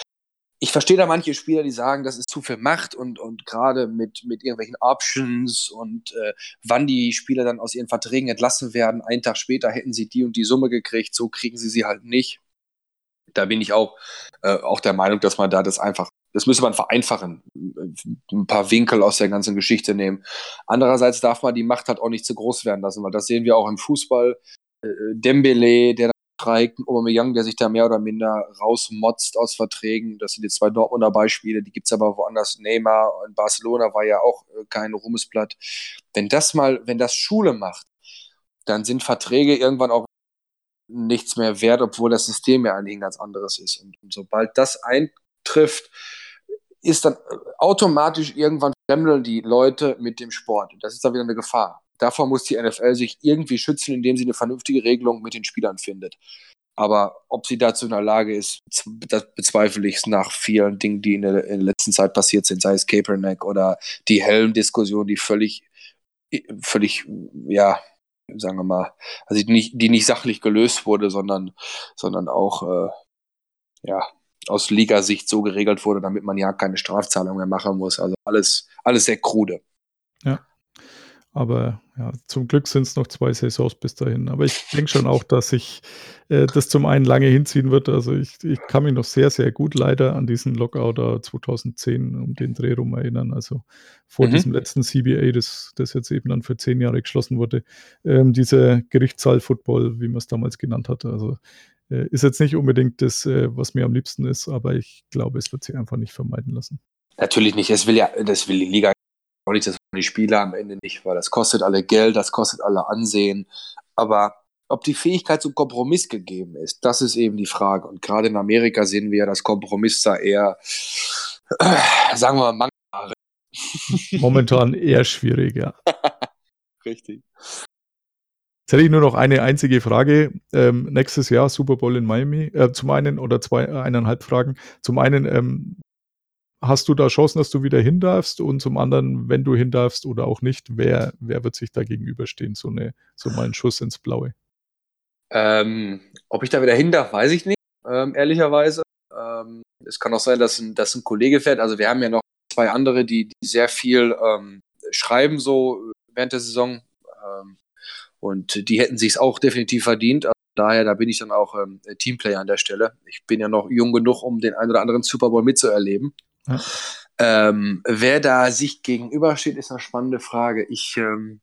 [0.61, 3.87] ich verstehe da manche Spieler, die sagen, das ist zu viel Macht und, und gerade
[3.87, 6.33] mit, mit irgendwelchen Options und äh,
[6.65, 10.25] wann die Spieler dann aus ihren Verträgen entlassen werden, einen Tag später hätten sie die
[10.25, 12.41] und die Summe gekriegt, so kriegen sie sie halt nicht.
[13.33, 13.97] Da bin ich auch,
[14.43, 18.71] äh, auch der Meinung, dass man da das einfach das müsste man vereinfachen, ein paar
[18.71, 20.25] Winkel aus der ganzen Geschichte nehmen.
[20.67, 23.45] Andererseits darf man die Macht halt auch nicht zu groß werden lassen, weil das sehen
[23.45, 24.37] wir auch im Fußball.
[24.83, 30.19] Äh, Dembele, der da streikt, Aubameyang, der sich da mehr oder minder rausmotzt aus Verträgen.
[30.19, 32.59] Das sind jetzt zwei Dortmunder Beispiele, die gibt's aber woanders.
[32.61, 35.57] Neymar in Barcelona war ja auch äh, kein Ruhmesblatt.
[36.15, 37.87] Wenn das mal, wenn das Schule macht,
[38.65, 40.07] dann sind Verträge irgendwann auch
[40.89, 43.79] nichts mehr wert, obwohl das System ja eigentlich ein ganz anderes ist.
[43.79, 45.91] Und, und sobald das eintrifft,
[46.83, 47.17] ist dann
[47.59, 50.73] automatisch irgendwann fremdeln die Leute mit dem Sport.
[50.81, 51.83] Das ist dann wieder eine Gefahr.
[51.99, 55.79] Davor muss die NFL sich irgendwie schützen, indem sie eine vernünftige Regelung mit den Spielern
[55.79, 56.17] findet.
[56.77, 58.63] Aber ob sie dazu in der Lage ist,
[59.09, 62.63] das bezweifle ich nach vielen Dingen, die in der, in der letzten Zeit passiert sind,
[62.63, 63.77] sei es Kaepernick oder
[64.09, 65.63] die Helm-Diskussion, die völlig,
[66.63, 67.05] völlig,
[67.49, 67.79] ja,
[68.37, 68.93] sagen wir mal,
[69.27, 71.53] also die nicht, die nicht sachlich gelöst wurde, sondern,
[71.97, 72.91] sondern auch, äh,
[73.83, 74.07] ja,
[74.49, 77.99] aus Ligasicht so geregelt wurde, damit man ja keine Strafzahlung mehr machen muss.
[78.01, 79.61] Also alles, alles sehr krude.
[80.25, 80.41] Ja.
[81.33, 84.29] Aber ja, zum Glück sind es noch zwei Saisons bis dahin.
[84.29, 85.81] Aber ich denke schon auch, dass sich
[86.29, 87.89] äh, das zum einen lange hinziehen wird.
[87.89, 92.35] Also ich, ich kann mich noch sehr, sehr gut leider an diesen Lockout 2010 um
[92.35, 93.33] den Dreh rum erinnern.
[93.33, 93.63] Also
[94.09, 94.31] vor Mhm.
[94.33, 97.63] diesem letzten CBA, das, das jetzt eben dann für zehn Jahre geschlossen wurde.
[98.05, 101.05] Ähm, dieser Gerichtssaal-Football, wie man es damals genannt hat.
[101.05, 101.37] Also
[101.97, 105.53] ist jetzt nicht unbedingt das, äh, was mir am liebsten ist, aber ich glaube, es
[105.53, 106.81] wird sich einfach nicht vermeiden lassen.
[107.19, 107.71] Natürlich nicht.
[107.71, 108.93] Das will ja, das will die Liga
[109.47, 112.33] auch nicht, das wollen die Spieler am Ende nicht, weil das kostet alle Geld, das
[112.33, 113.47] kostet alle Ansehen.
[113.97, 114.35] Aber
[114.69, 117.89] ob die Fähigkeit zum Kompromiss gegeben ist, das ist eben die Frage.
[117.89, 120.59] Und gerade in Amerika sehen wir ja, dass Kompromiss da eher,
[121.59, 122.69] äh, sagen wir mal,
[124.13, 125.75] Momentan eher schwieriger.
[126.85, 127.23] richtig.
[128.71, 130.31] Jetzt hätte ich nur noch eine einzige Frage.
[130.53, 132.53] Ähm, nächstes Jahr Super Bowl in Miami.
[132.55, 134.55] Äh, zum einen oder zwei, eineinhalb Fragen.
[134.81, 135.77] Zum einen, ähm,
[136.63, 138.41] hast du da Chancen, dass du wieder hin darfst?
[138.41, 141.83] Und zum anderen, wenn du hin darfst oder auch nicht, wer, wer wird sich da
[141.83, 142.55] gegenüberstehen?
[142.55, 144.35] So, eine, so mal ein Schuss ins Blaue.
[145.33, 147.59] Ähm, ob ich da wieder hin darf, weiß ich nicht,
[147.91, 148.83] ähm, ehrlicherweise.
[149.13, 151.59] Ähm, es kann auch sein, dass ein, dass ein Kollege fährt.
[151.59, 154.61] Also wir haben ja noch zwei andere, die, die sehr viel ähm,
[154.93, 156.83] schreiben so während der Saison.
[158.21, 160.27] Und die hätten sich auch definitiv verdient.
[160.27, 162.93] Also daher, da bin ich dann auch ähm, Teamplayer an der Stelle.
[163.07, 166.15] Ich bin ja noch jung genug, um den einen oder anderen Super Bowl mitzuerleben.
[166.47, 166.61] Ja.
[167.19, 170.67] Ähm, wer da sich gegenübersteht, ist eine spannende Frage.
[170.69, 171.41] Ich, ähm,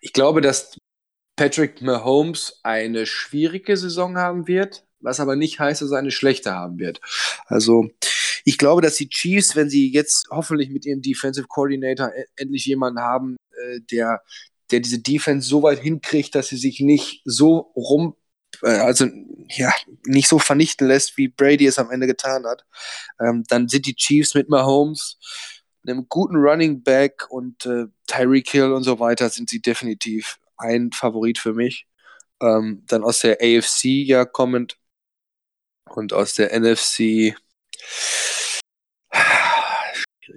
[0.00, 0.76] ich glaube, dass
[1.36, 6.52] Patrick Mahomes eine schwierige Saison haben wird, was aber nicht heißt, dass er eine schlechte
[6.52, 7.00] haben wird.
[7.46, 7.88] Also
[8.44, 12.66] ich glaube, dass die Chiefs, wenn sie jetzt hoffentlich mit ihrem Defensive Coordinator e- endlich
[12.66, 14.22] jemanden haben, äh, der,
[14.70, 18.16] der diese Defense so weit hinkriegt, dass sie sich nicht so rum,
[18.62, 19.06] äh, also
[19.48, 19.72] ja,
[20.06, 22.64] nicht so vernichten lässt, wie Brady es am Ende getan hat,
[23.20, 25.18] ähm, dann sind die Chiefs mit Mahomes,
[25.86, 30.90] einem guten Running Back und äh, Tyreek Hill und so weiter sind sie definitiv ein
[30.92, 31.86] Favorit für mich.
[32.40, 34.78] Ähm, dann aus der AFC ja kommend
[35.90, 37.34] und aus der NFC.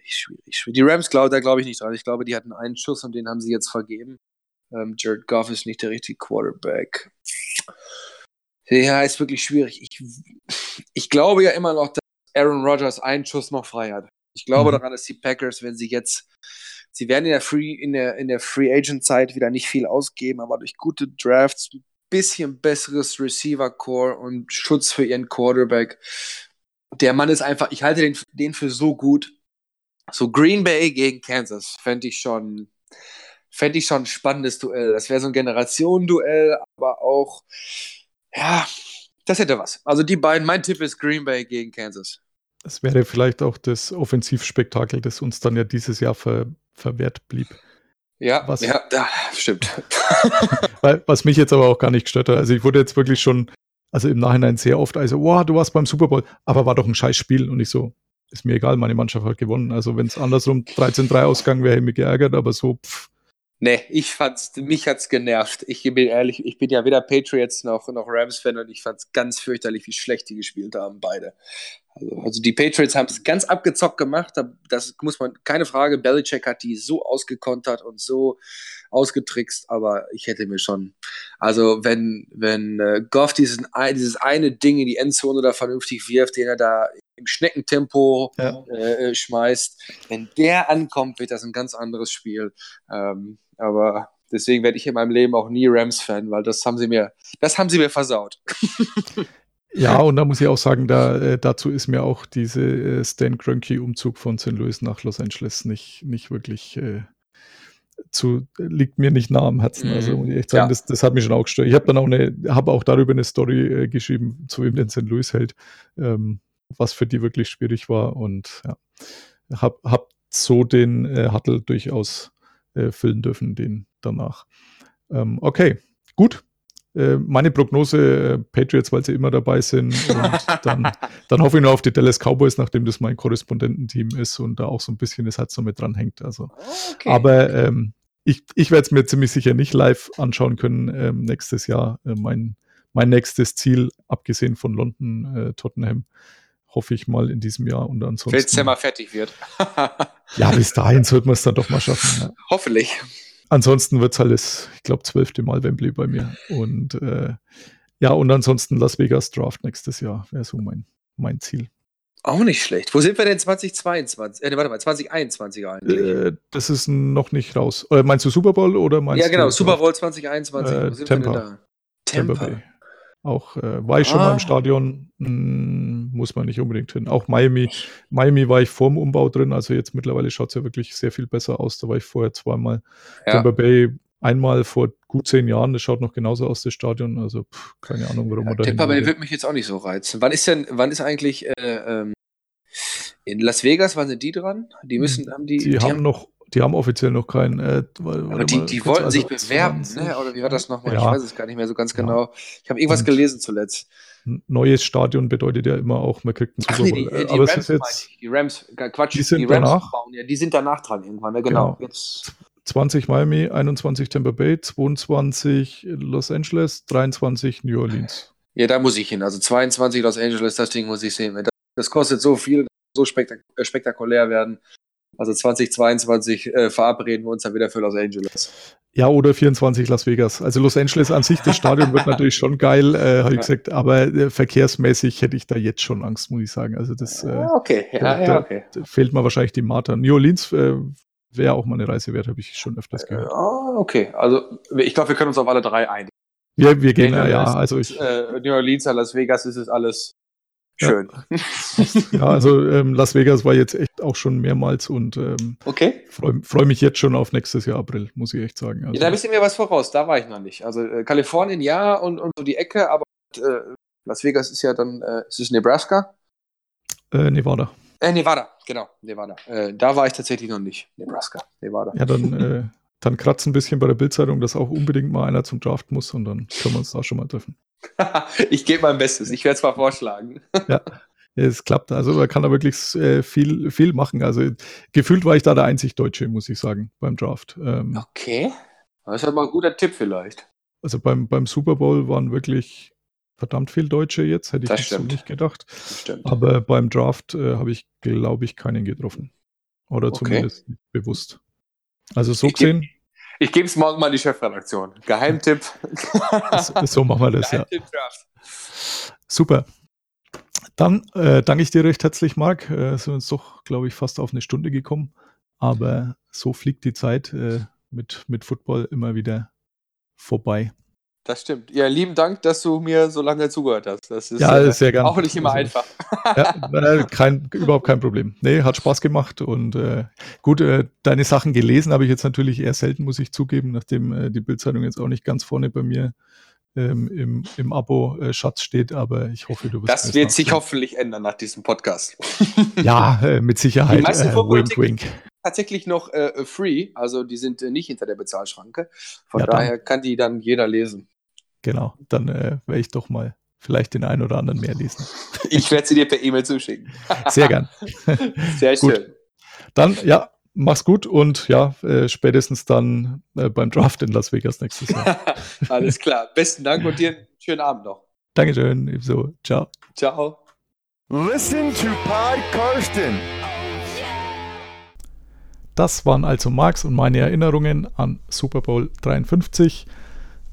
[0.03, 0.75] Schwierig, schwierig, schwierig.
[0.75, 1.93] Die Rams, glaub, da glaube ich nicht dran.
[1.93, 4.17] Ich glaube, die hatten einen Schuss und den haben sie jetzt vergeben.
[4.71, 7.11] Ähm, Jared Goff ist nicht der richtige Quarterback.
[8.69, 9.81] Ja, ist wirklich schwierig.
[9.81, 10.03] Ich,
[10.93, 12.01] ich glaube ja immer noch, dass
[12.35, 14.09] Aaron Rodgers einen Schuss noch frei hat.
[14.35, 14.75] Ich glaube Mhm.
[14.75, 16.27] daran, dass die Packers, wenn sie jetzt,
[16.91, 19.85] sie werden in der Free, in der, in der Free Agent Zeit wieder nicht viel
[19.85, 25.97] ausgeben, aber durch gute Drafts, ein bisschen besseres Receiver Core und Schutz für ihren Quarterback.
[27.01, 29.33] Der Mann ist einfach, ich halte den, den für so gut.
[30.12, 32.68] So Green Bay gegen Kansas fände ich schon,
[33.49, 34.93] fände ich schon ein spannendes Duell.
[34.93, 37.43] Das wäre so ein Generationenduell, aber auch,
[38.36, 38.66] ja,
[39.26, 39.82] das hätte was.
[39.84, 42.20] Also die beiden, mein Tipp ist Green Bay gegen Kansas.
[42.64, 47.47] Das wäre vielleicht auch das Offensivspektakel, das uns dann ja dieses Jahr ver, verwehrt blieb.
[48.20, 49.70] Ja, Was- ja, da, stimmt.
[51.05, 52.38] Was mich jetzt aber auch gar nicht gestört hat.
[52.38, 53.51] Also ich wurde jetzt wirklich schon,
[53.91, 56.88] also im Nachhinein sehr oft, also, wow, du warst beim Super Bowl, aber war doch
[56.88, 57.49] ein scheiß Spiel.
[57.49, 57.93] Und ich so,
[58.32, 59.71] ist mir egal, meine Mannschaft hat gewonnen.
[59.71, 63.09] Also wenn es andersrum 13-3 ausgegangen wäre, hätte ich mich geärgert, aber so, pff,
[63.59, 65.65] Nee, ich fand's, mich hat's genervt.
[65.67, 69.39] Ich bin ehrlich, ich bin ja weder Patriots noch, noch Rams-Fan und ich fand's ganz
[69.39, 71.34] fürchterlich, wie schlecht die gespielt haben, beide.
[71.95, 75.97] Also, also die Patriots haben es ganz abgezockt gemacht, da- das muss man, keine Frage,
[75.97, 78.38] Belichick hat die so ausgekontert und so
[78.91, 80.93] ausgetrickst, aber ich hätte mir schon,
[81.39, 86.38] also wenn, wenn äh, Goff diesen, dieses eine Ding in die Endzone da vernünftig wirft,
[86.38, 86.88] den er da
[87.18, 88.63] im Schneckentempo Ja.
[88.68, 92.53] äh, schmeißt, wenn der ankommt, wird das ein ganz anderes Spiel.
[92.91, 96.88] Ähm, aber deswegen werde ich in meinem Leben auch nie Rams-Fan, weil das haben sie
[96.88, 98.39] mir, das haben sie mir versaut.
[99.74, 103.03] Ja, und da muss ich auch sagen, da, äh, dazu ist mir auch diese äh,
[103.05, 104.53] Stan Kroenke-Umzug von St.
[104.53, 107.03] Louis nach Los Angeles nicht, nicht wirklich äh,
[108.09, 109.89] zu, liegt mir nicht nah am Herzen.
[109.89, 109.95] Mhm.
[109.95, 110.70] Also muss ich echt sagen, Ja.
[110.70, 111.68] das, das hat mich schon auch gestört.
[111.68, 114.89] Ich habe dann auch eine, habe auch darüber eine Story äh, geschrieben, zu wem denn
[114.89, 115.01] St.
[115.03, 115.53] Louis hält,
[115.97, 116.39] ähm,
[116.78, 118.78] was für die wirklich schwierig war und ja,
[119.61, 122.32] hab, hab so den äh, Hattel durchaus
[122.74, 124.45] äh, füllen dürfen, den danach.
[125.09, 125.78] Ähm, okay,
[126.15, 126.43] gut.
[126.95, 129.93] Äh, meine Prognose, äh, Patriots, weil sie immer dabei sind.
[130.09, 130.91] Und dann,
[131.28, 134.65] dann hoffe ich nur auf die Dallas Cowboys, nachdem das mein Korrespondententeam ist und da
[134.65, 136.22] auch so ein bisschen das Herz noch mit dran hängt.
[136.22, 136.49] Also,
[136.93, 137.09] Okay.
[137.09, 137.93] aber ähm,
[138.24, 141.99] ich, ich werde es mir ziemlich sicher nicht live anschauen können ähm, nächstes Jahr.
[142.03, 142.55] Äh, mein,
[142.93, 146.05] mein nächstes Ziel, abgesehen von London, äh, Tottenham,
[146.78, 147.89] hoffe ich mal in diesem Jahr.
[147.89, 148.38] Und Wenn ansonsten.
[148.38, 149.34] es mal fertig wird.
[150.36, 152.23] Ja, bis dahin sollten wir es dann doch mal schaffen.
[152.23, 152.34] Ja.
[152.49, 152.91] Hoffentlich.
[153.47, 156.36] Ansonsten wird es halt das, ich glaube, zwölfte Mal Wembley bei mir.
[156.49, 157.34] Und äh,
[158.01, 161.69] ja, und ansonsten Las Vegas Draft nächstes Jahr wäre so mein, mein Ziel.
[162.23, 162.93] Auch nicht schlecht.
[162.93, 164.43] Wo sind wir denn 2022?
[164.43, 165.97] Äh, warte mal, 2021 eigentlich.
[165.97, 167.88] Äh, das ist noch nicht raus.
[167.89, 170.75] Äh, meinst du Super Bowl oder meinst ja, genau, du Super Bowl 2021.
[170.75, 171.32] Äh, Wo sind Tampa.
[171.32, 171.59] wir denn da?
[172.03, 172.45] Tampa Tampa.
[172.47, 172.63] Bay?
[173.24, 174.26] Auch äh, war ich schon Ah.
[174.28, 177.07] mal im Stadion, hm, muss man nicht unbedingt hin.
[177.07, 177.70] Auch Miami.
[178.09, 181.28] Miami war ich vorm Umbau drin, also jetzt mittlerweile schaut es ja wirklich sehr viel
[181.28, 181.78] besser aus.
[181.78, 182.82] Da war ich vorher zweimal.
[183.26, 183.34] Ja.
[183.34, 183.89] Tampa Bay
[184.22, 187.18] einmal vor gut zehn Jahren, das schaut noch genauso aus, das Stadion.
[187.20, 189.68] Also pff, keine Ahnung, warum Ja, man da Tampa Bay wird mich jetzt auch nicht
[189.68, 190.22] so reizen.
[190.22, 192.13] Wann ist denn, wann ist eigentlich äh, ähm,
[193.26, 194.70] in Las Vegas, wann sind die dran?
[194.84, 197.59] Die müssen, haben die, Die, haben noch, die haben offiziell noch keinen.
[197.59, 200.17] Äh, aber die, die wollten sich also bewerben, 20 ne?
[200.17, 200.93] oder wie war das nochmal?
[200.95, 201.11] Ich Ja.
[201.11, 202.31] weiß es gar nicht mehr so ganz genau.
[202.63, 203.87] Ich habe irgendwas Und- gelesen zuletzt.
[204.47, 207.43] Neues Stadion bedeutet ja immer auch, man kriegt einen Super nee, die, äh, die Aber
[207.43, 208.17] es Rams, ist jetzt meinte ich.
[208.19, 209.91] die Rams, äh, Quatsch, Die sind Rams danach?
[209.91, 211.41] bauen, ja, die sind danach dran irgendwann, ne?
[211.41, 211.73] genau.
[211.75, 211.77] Genau.
[211.87, 212.33] Jetzt,
[212.65, 218.33] 20 Miami, 21 Tampa Bay, 22 Los Angeles, 23 New Orleans.
[218.55, 219.23] ja, da muss ich hin.
[219.23, 221.35] Also 22 Los Angeles, das Ding muss ich sehen.
[221.35, 224.59] Das, das kostet so viel, so spektak äh, spektakulär werden.
[225.18, 228.78] Also 2022 äh, verabreden wir uns dann wieder für Los Angeles.
[228.93, 230.41] Ja, oder 24 Las Vegas.
[230.41, 233.41] Also Los Angeles an sich, das Stadion wird natürlich schon geil, äh, habe ich Ja.
[233.41, 236.78] gesagt, aber äh, verkehrsmäßig hätte ich da jetzt schon Angst, muss ich sagen.
[236.78, 238.63] Also das äh, Ah, okay, ja, da- ja, okay.
[238.74, 239.95] da fehlt mir wahrscheinlich die Martha.
[239.95, 240.74] New Orleans äh,
[241.32, 243.32] wäre auch mal eine Reise wert, habe ich schon öfters gehört.
[243.32, 244.11] Ah, okay.
[244.15, 244.41] Also
[244.78, 246.09] ich glaube, wir können uns auf alle drei einigen.
[246.55, 250.15] Wir, wir gehen, ja, ja, also ich, äh, New Orleans, Las Vegas ist es alles
[250.78, 251.09] schön.
[252.11, 256.01] ja, also ähm, Las Vegas war jetzt echt auch schon mehrmals und ähm, Okay.
[256.09, 258.82] freue freu mich jetzt schon auf nächstes Jahr April, muss ich echt sagen.
[258.82, 260.65] Ja, Also, da bist du mir was voraus, da war ich noch nicht.
[260.65, 263.03] Also äh, Kalifornien ja und, und so die Ecke, aber
[263.36, 263.39] äh,
[264.05, 266.13] Las Vegas ist ja dann, äh, ist es Nebraska?
[267.13, 267.71] äh, Nevada.
[267.99, 269.36] Äh, Nevada, genau, Nevada.
[269.47, 270.88] Äh, da war ich tatsächlich noch nicht.
[270.97, 271.93] Nebraska, Nevada.
[271.95, 275.59] Ja, dann, dann kratzt ein bisschen bei der Bildzeitung, dass auch unbedingt mal einer zum
[275.59, 277.55] Draft muss und dann können wir uns da schon mal treffen.
[278.49, 280.41] ich gebe mein Bestes, ich werde es mal vorschlagen.
[280.67, 280.81] Ja,
[281.35, 281.91] es klappt.
[281.91, 284.23] Also man kann da wirklich äh, viel, viel machen.
[284.23, 284.49] Also
[284.91, 287.57] gefühlt war ich da der einzig Deutsche, muss ich sagen, beim Draft.
[287.61, 288.51] Ähm, Okay.
[289.05, 290.47] Das ist aber ein guter Tipp vielleicht.
[290.81, 292.93] Also beim, beim Super Bowl waren wirklich
[293.38, 295.65] verdammt viel Deutsche jetzt, hätte ich Das jetzt so nicht gedacht.
[295.69, 296.25] Das stimmt.
[296.25, 299.31] Aber beim Draft äh, habe ich, glaube ich, keinen getroffen.
[299.89, 300.17] Oder Okay.
[300.25, 301.39] zumindest nicht bewusst.
[302.15, 302.89] Also so Ich gesehen,
[303.39, 304.93] Ich gebe es morgen mal in die Chefredaktion.
[305.05, 305.61] Geheimtipp.
[306.85, 307.65] so, machen wir das, ja.
[307.65, 308.27] Draft.
[309.27, 309.65] Super.
[310.75, 312.69] Dann äh, danke ich dir recht herzlich, Marc.
[312.69, 315.13] Äh, sind uns doch, glaube ich, fast auf eine Stunde gekommen.
[315.57, 319.51] Aber so fliegt die Zeit äh, mit, mit Football immer wieder
[320.15, 320.71] vorbei.
[321.28, 321.69] Das stimmt.
[321.71, 324.09] Ja, lieben Dank, dass du mir so lange zugehört hast.
[324.09, 325.09] Das ist Ja, äh, sehr gerne.
[325.09, 325.86] auch nicht immer Also, einfach.
[326.71, 328.36] Ja, äh, kein, überhaupt kein Problem.
[328.39, 330.05] Nee, hat Spaß gemacht und äh,
[330.41, 334.13] gut, äh, deine Sachen gelesen habe ich jetzt natürlich eher selten, muss ich zugeben, nachdem
[334.13, 336.13] äh, die Bildzeitung jetzt auch nicht ganz vorne bei mir
[336.78, 341.23] ähm, im, im Abo-Schatz steht, aber ich hoffe, du wirst Das wird sich hoffentlich ändern
[341.23, 342.15] nach diesem Podcast.
[342.82, 343.97] Ja, äh, mit Sicherheit.
[343.99, 345.01] Die meisten Äh, wink, wink.
[345.43, 348.89] Tatsächlich noch äh, free, also die sind äh, nicht hinter der Bezahlschranke.
[349.28, 349.57] Von Ja, dann.
[349.59, 351.09] daher kann die dann jeder lesen.
[351.62, 355.05] Genau, dann äh, werde ich doch mal vielleicht den einen oder anderen mehr lesen.
[355.49, 356.91] Ich werde sie dir per E-Mail zuschicken.
[357.30, 357.70] Sehr gern.
[358.58, 358.95] Sehr Gut.
[358.95, 359.14] schön.
[359.76, 364.60] Dann, ja, mach's gut und ja, äh, spätestens dann äh, beim Draft in Las Vegas
[364.60, 365.18] nächstes Jahr.
[365.70, 366.28] Alles klar.
[366.36, 368.03] Besten Dank und dir einen schönen Abend noch.
[368.34, 369.34] Dankeschön, ebenso.
[369.43, 369.70] Ciao.
[369.95, 370.39] Ciao.
[371.10, 373.20] Listen to Pod Karsten.
[375.76, 379.86] Das waren also Marks und meine Erinnerungen an Super Bowl 53,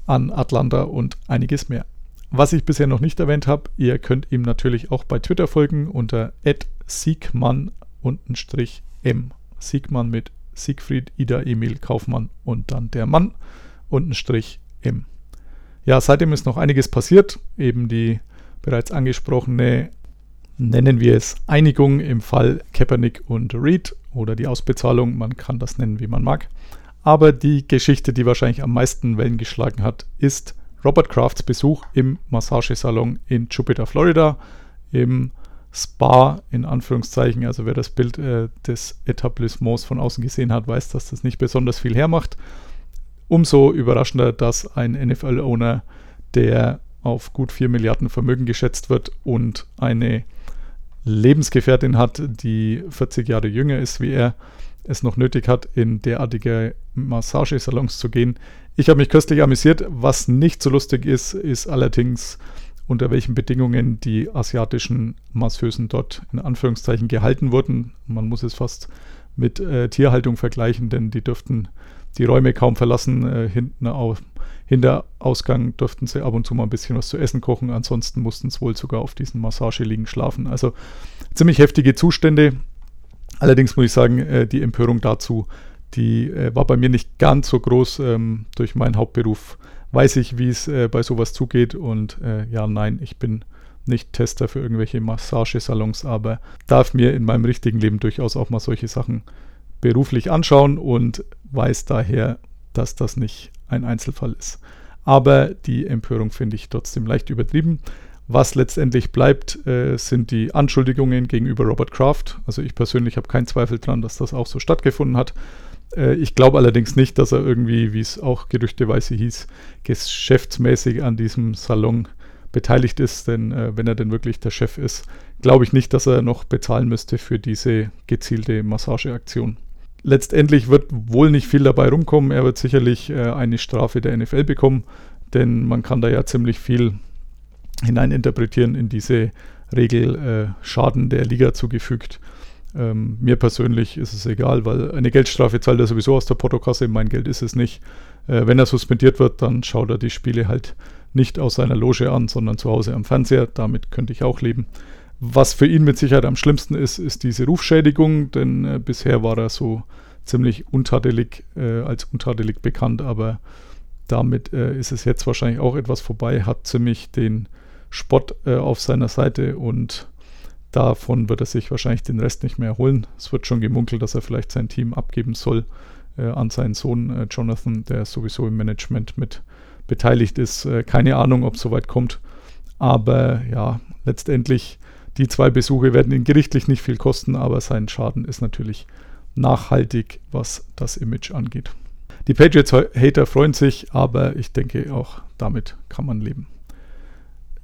[0.05, 1.85] an Atlanta und einiges mehr.
[2.31, 5.87] Was ich bisher noch nicht erwähnt habe, ihr könnt ihm natürlich auch bei Twitter folgen
[5.87, 6.33] unter
[6.85, 7.71] siegmann-m.
[9.59, 13.33] Siegmann mit Siegfried, Ida, Emil, Kaufmann und dann der Mann
[13.89, 15.05] untenstrich M.
[15.85, 17.39] Ja, seitdem ist noch einiges passiert.
[17.57, 18.19] Eben die
[18.61, 19.91] bereits angesprochene,
[20.57, 25.77] nennen wir es Einigung im Fall Kaepernick und Reed oder die Ausbezahlung, man kann das
[25.77, 26.47] nennen, wie man mag.
[27.05, 32.17] Aber die Geschichte, die wahrscheinlich am meisten Wellen geschlagen hat, ist Robert Crafts Besuch im
[32.29, 34.39] Massagesalon in Jupiter, Florida,
[34.91, 35.29] im
[35.71, 37.45] Spa in Anführungszeichen.
[37.45, 41.37] Also wer das Bild äh, des Etablissements von außen gesehen hat, weiß, dass das nicht
[41.37, 42.37] besonders viel hermacht.
[43.27, 45.83] Umso überraschender, dass ein NFL-Owner,
[46.33, 50.23] der auf gut 4 Milliarden Vermögen geschätzt wird und eine
[51.03, 54.33] Lebensgefährtin hat, die 40 Jahre jünger ist wie er,
[54.87, 58.37] es noch nötig hat, in derartige Massagesalons zu gehen.
[58.75, 59.85] Ich habe mich köstlich amüsiert.
[59.87, 62.37] Was nicht so lustig ist, ist allerdings,
[62.87, 67.93] unter welchen Bedingungen die asiatischen Masseusen dort in Anführungszeichen gehalten wurden.
[68.05, 68.89] Man muss es fast
[69.35, 71.67] mit äh, Tierhaltung vergleichen, denn die dürften
[72.17, 73.27] die Räume kaum verlassen.
[73.27, 74.21] Äh, hinten auf,
[74.65, 77.69] hinter Ausgang durften sie ab und zu mal ein bisschen was zu essen kochen.
[77.69, 80.47] Ansonsten mussten sie wohl sogar auf diesen Massageliegen schlafen.
[80.47, 80.73] Also
[81.33, 82.53] ziemlich heftige Zustände.
[83.39, 85.47] Allerdings muss ich sagen, äh, die Empörung dazu,
[85.93, 87.99] die äh, war bei mir nicht ganz so groß.
[87.99, 89.57] Ähm, durch meinen Hauptberuf
[89.91, 91.75] weiß ich, wie es äh, bei sowas zugeht.
[91.75, 92.17] Und
[92.51, 93.45] ja, nein, ich bin
[93.85, 98.59] nicht Tester für irgendwelche Massagesalons, aber darf mir in meinem richtigen Leben durchaus auch mal
[98.59, 99.23] solche Sachen
[99.81, 102.39] beruflich anschauen und weiß daher,
[102.73, 104.59] dass das nicht ein Einzelfall ist.
[105.03, 107.79] Aber die Empörung finde ich trotzdem leicht übertrieben.
[108.27, 112.39] Was letztendlich bleibt, äh, sind die Anschuldigungen gegenüber Robert Kraft.
[112.47, 115.33] Also ich persönlich habe keinen Zweifel daran, dass das auch so stattgefunden hat.
[115.95, 119.47] Äh, ich glaube allerdings nicht, dass er irgendwie, wie es auch gerüchteweise hieß,
[119.83, 122.07] geschäftsmäßig an diesem Salon
[122.51, 123.27] beteiligt ist.
[123.27, 125.05] Denn äh, wenn er denn wirklich der Chef ist,
[125.41, 129.57] glaube ich nicht, dass er noch bezahlen müsste für diese gezielte Massageaktion.
[130.01, 132.31] Letztendlich wird wohl nicht viel dabei rumkommen.
[132.31, 134.83] Er wird sicherlich äh, eine Strafe der NFL bekommen,
[135.33, 136.95] denn man kann da ja ziemlich viel
[137.83, 139.31] hineininterpretieren in diese
[139.75, 142.19] Regel äh, Schaden der Liga zugefügt.
[142.75, 146.87] Ähm, mir persönlich ist es egal, weil eine Geldstrafe zahlt er sowieso aus der Portokasse.
[146.87, 147.81] Mein Geld ist es nicht.
[148.27, 150.75] Äh, wenn er suspendiert wird, dann schaut er die Spiele halt
[151.13, 153.47] nicht aus seiner Loge an, sondern zu Hause am Fernseher.
[153.47, 154.67] Damit könnte ich auch leben.
[155.19, 159.37] Was für ihn mit Sicherheit am schlimmsten ist, ist diese Rufschädigung, denn äh, bisher war
[159.37, 159.83] er so
[160.25, 163.39] ziemlich untadelig, äh, als untadelig bekannt, aber
[164.07, 167.47] damit äh, ist es jetzt wahrscheinlich auch etwas vorbei, hat ziemlich den
[167.95, 170.07] Spott äh, auf seiner Seite und
[170.71, 173.07] davon wird er sich wahrscheinlich den Rest nicht mehr erholen.
[173.17, 175.65] Es wird schon gemunkelt, dass er vielleicht sein Team abgeben soll
[176.17, 179.41] äh, an seinen Sohn äh, Jonathan, der sowieso im Management mit
[179.87, 180.67] beteiligt ist.
[180.87, 182.19] keine Ahnung, ob es soweit kommt.
[182.79, 184.79] Aber ja, letztendlich
[185.17, 188.87] die zwei Besuche werden ihn gerichtlich nicht viel kosten, aber sein Schaden ist natürlich
[189.35, 191.69] nachhaltig, was das Image angeht.
[192.27, 196.47] Die Patriots-Hater freuen sich, aber ich denke auch damit kann man leben.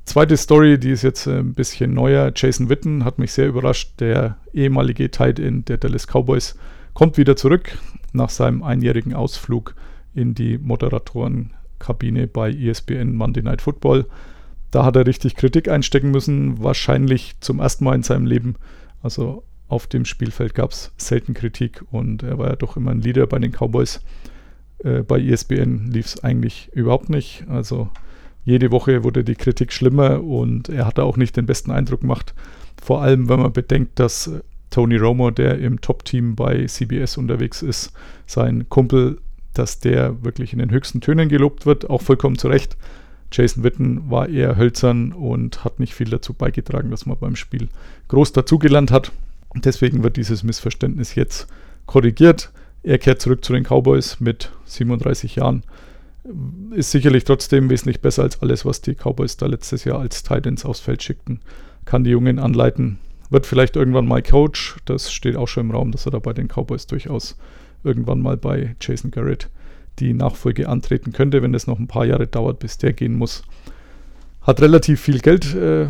[0.06, 2.32] Zweite Story, die ist jetzt ein bisschen neuer.
[2.36, 4.00] Jason Witten hat mich sehr überrascht.
[4.00, 6.58] Der ehemalige Tight End der Dallas Cowboys
[6.94, 7.78] kommt wieder zurück
[8.12, 9.76] nach seinem einjährigen Ausflug
[10.14, 14.06] in die Moderatorenkabine bei ESPN Monday Night Football.
[14.72, 18.56] Da hat er richtig Kritik einstecken müssen, wahrscheinlich zum ersten Mal in seinem Leben.
[19.02, 23.02] Also auf dem Spielfeld gab es selten Kritik und er war ja doch immer ein
[23.02, 24.02] Leader bei den Cowboys.
[24.80, 27.46] Äh, bei ESPN lief es eigentlich überhaupt nicht.
[27.48, 27.90] Also
[28.44, 32.34] jede Woche wurde die Kritik schlimmer und er hatte auch nicht den besten Eindruck gemacht.
[32.82, 34.32] Vor allem, wenn man bedenkt, dass
[34.72, 37.94] Tony Romo, der im Top-Team bei CBS unterwegs ist,
[38.26, 39.20] sein Kumpel,
[39.54, 42.78] dass der wirklich in den höchsten Tönen gelobt wird, auch vollkommen zu Recht.
[43.32, 47.70] Jason Witten war eher hölzern und hat nicht viel dazu beigetragen, dass man beim Spiel
[48.08, 49.12] groß dazugelernt hat.
[49.54, 51.48] Deswegen wird dieses Missverständnis jetzt
[51.86, 52.52] korrigiert.
[52.84, 55.64] Er kehrt zurück zu den Cowboys mit 37 Jahren.
[56.72, 60.66] Ist sicherlich trotzdem wesentlich besser als alles, was die Cowboys da letztes Jahr als Titans
[60.66, 61.40] aufs Feld schickten.
[61.86, 63.00] Kann die Jungen anleiten.
[63.32, 64.78] Wird vielleicht irgendwann mal Coach.
[64.86, 67.38] Das steht auch schon im Raum, dass er da bei den Cowboys durchaus
[67.84, 69.50] irgendwann mal bei Jason Garrett
[70.00, 73.44] die Nachfolge antreten könnte, wenn es noch ein paar Jahre dauert, bis der gehen muss.
[74.42, 75.90] Hat relativ viel Geld, äh,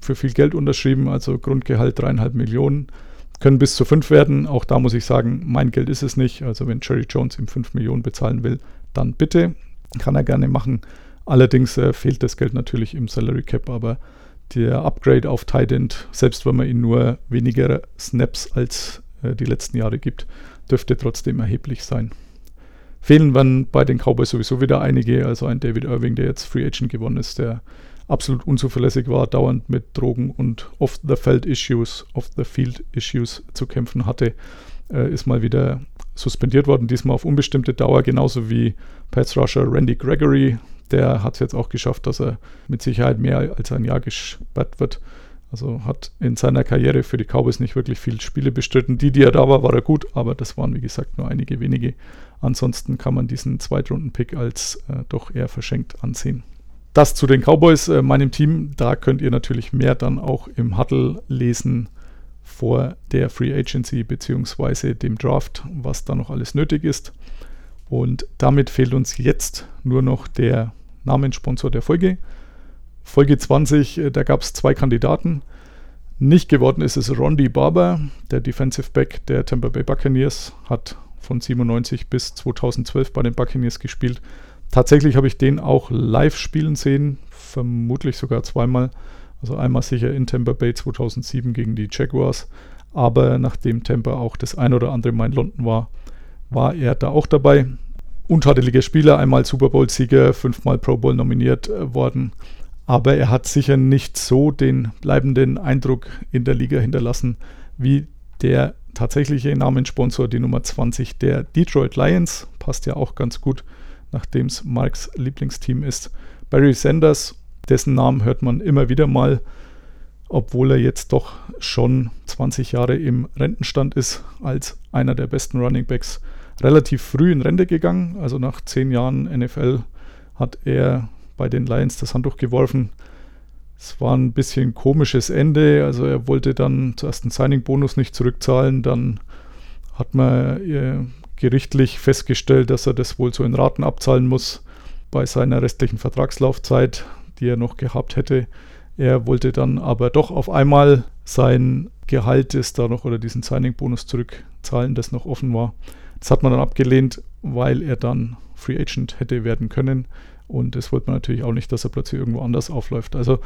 [0.00, 2.88] für viel Geld unterschrieben, also Grundgehalt dreieinhalb Millionen.
[3.40, 4.46] Können bis zu fünf werden.
[4.46, 6.42] Auch da muss ich sagen, mein Geld ist es nicht.
[6.42, 8.58] Also wenn Jerry Jones ihm fünf Millionen bezahlen will,
[8.92, 9.54] dann bitte.
[9.98, 10.82] Kann er gerne machen.
[11.24, 13.98] Allerdings äh, fehlt das Geld natürlich im Salary Cap, aber
[14.54, 19.44] der Upgrade auf Tight End, selbst wenn man ihm nur weniger Snaps als äh, die
[19.44, 20.26] letzten Jahre gibt,
[20.70, 22.12] dürfte trotzdem erheblich sein.
[23.00, 26.66] Fehlen dann bei den Cowboys sowieso wieder einige, also ein David Irving, der jetzt Free
[26.66, 27.62] Agent gewonnen ist, der
[28.08, 34.34] absolut unzuverlässig war, dauernd mit Drogen und Off-the-Field-Issues, Off-the-Field-Issues zu kämpfen hatte,
[34.90, 35.82] äh, ist mal wieder
[36.18, 38.74] suspendiert worden, diesmal auf unbestimmte Dauer, genauso wie
[39.10, 40.58] Pats Rusher Randy Gregory.
[40.90, 44.80] Der hat es jetzt auch geschafft, dass er mit Sicherheit mehr als ein Jahr gesperrt
[44.80, 45.00] wird.
[45.50, 48.98] Also hat in seiner Karriere für die Cowboys nicht wirklich viele Spiele bestritten.
[48.98, 51.60] Die, die er da war, war er gut, aber das waren wie gesagt nur einige
[51.60, 51.94] wenige.
[52.40, 56.42] Ansonsten kann man diesen Zweitrunden-Pick als äh, doch eher verschenkt ansehen.
[56.92, 58.72] Das zu den Cowboys, äh, meinem Team.
[58.76, 61.88] Da könnt ihr natürlich mehr dann auch im Huddle lesen
[62.48, 64.94] vor der Free Agency bzw.
[64.94, 67.12] dem Draft, was da noch alles nötig ist.
[67.88, 70.72] Und damit fehlt uns jetzt nur noch der
[71.04, 72.18] Namenssponsor der Folge.
[73.04, 75.42] Folge 20, äh, da gab es zwei Kandidaten.
[76.18, 81.40] Nicht geworden ist es Rondi Barber, der Defensive Back der Tampa Bay Buccaneers, hat von
[81.40, 84.20] 97 bis 2012 bei den Buccaneers gespielt.
[84.70, 88.90] Tatsächlich habe ich den auch live spielen sehen, vermutlich sogar zweimal.
[89.40, 92.48] Also einmal sicher in Tampa Bay 2007 gegen die Jaguars,
[92.92, 95.90] aber nachdem Tampa auch das ein oder andere Mal in London war,
[96.50, 97.66] war er da auch dabei.
[98.26, 102.32] untadeliger Spieler, einmal Super Bowl-Sieger, fünfmal Pro Bowl nominiert äh, worden.
[102.84, 107.36] Aber er hat sicher nicht so den bleibenden Eindruck in der Liga hinterlassen
[107.78, 108.06] wie
[108.42, 112.48] der tatsächliche Namenssponsor, die Nummer 20 der Detroit Lions.
[112.58, 113.64] Passt ja auch ganz gut,
[114.10, 116.10] nachdem es Marks Lieblingsteam ist.
[116.50, 117.36] Barry Sanders,
[117.68, 119.40] dessen Namen hört man immer wieder mal,
[120.28, 125.86] obwohl er jetzt doch schon 20 Jahre im Rentenstand ist, als einer der besten Running
[125.86, 126.20] Backs
[126.60, 128.16] relativ früh in Rente gegangen.
[128.20, 129.80] Also nach zehn Jahren NFL
[130.34, 132.90] hat er bei den Lions das Handtuch geworfen.
[133.78, 135.84] Es war ein bisschen komisches Ende.
[135.84, 138.82] Also er wollte dann zuerst einen Signing-Bonus nicht zurückzahlen.
[138.82, 139.20] Dann
[139.94, 140.98] hat man äh,
[141.36, 144.64] gerichtlich festgestellt, dass er das wohl so in Raten abzahlen muss
[145.10, 147.06] bei seiner restlichen Vertragslaufzeit,
[147.40, 148.46] die er noch gehabt hätte.
[148.96, 154.06] Er wollte dann aber doch auf einmal sein Gehalt ist da noch oder diesen Signing-Bonus
[154.06, 155.74] zurückzahlen, das noch offen war.
[156.18, 160.06] Das hat man dann abgelehnt, weil er dann Free Agent hätte werden können.
[160.48, 163.14] Und das wollte man natürlich auch nicht, dass er plötzlich irgendwo anders aufläuft.
[163.14, 163.38] Also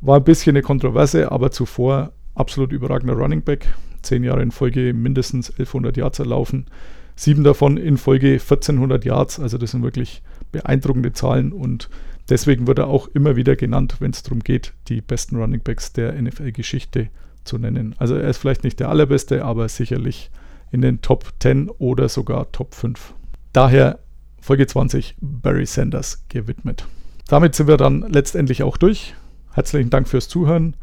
[0.00, 3.72] war ein bisschen eine Kontroverse, aber zuvor absolut überragender Running Back.
[4.02, 6.66] Zehn Jahre in Folge mindestens 1100 Yards erlaufen.
[7.14, 9.40] Sieben davon in Folge 1400 Yards.
[9.40, 11.88] Also das sind wirklich beeindruckende Zahlen und
[12.28, 15.92] deswegen wird er auch immer wieder genannt, wenn es darum geht, die besten Running Backs
[15.92, 17.08] der NFL-Geschichte
[17.44, 17.94] zu nennen.
[17.98, 20.30] Also er ist vielleicht nicht der allerbeste, aber sicherlich
[20.70, 23.14] in den Top 10 oder sogar Top 5.
[23.52, 23.98] Daher
[24.40, 26.86] Folge 20 Barry Sanders gewidmet.
[27.28, 29.14] Damit sind wir dann letztendlich auch durch.
[29.52, 30.76] Herzlichen Dank fürs Zuhören.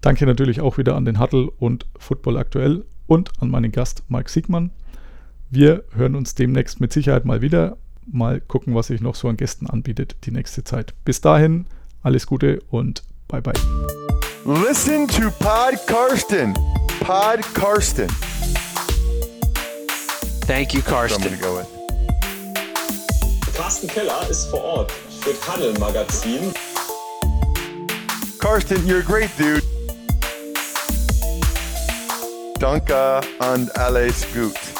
[0.00, 4.30] Danke natürlich auch wieder an den Huddle und Football aktuell und an meinen Gast Mike
[4.30, 4.70] Siegmann.
[5.50, 7.76] Wir hören uns demnächst mit Sicherheit mal wieder.
[8.06, 10.94] Mal gucken, was sich noch so an Gästen anbietet die nächste Zeit.
[11.04, 11.66] Bis dahin,
[12.02, 13.52] alles Gute und bye bye.
[14.44, 16.54] Listen to Pod Karsten.
[17.00, 18.08] Pod Karsten.
[20.46, 21.38] Thank you, I'm Karsten.
[21.40, 21.82] go with.
[23.56, 26.52] Carsten Keller ist vor Ort für Tunnel Magazin.
[28.40, 29.62] Karsten, you're a great dude.
[32.58, 34.71] Danke and alles gut.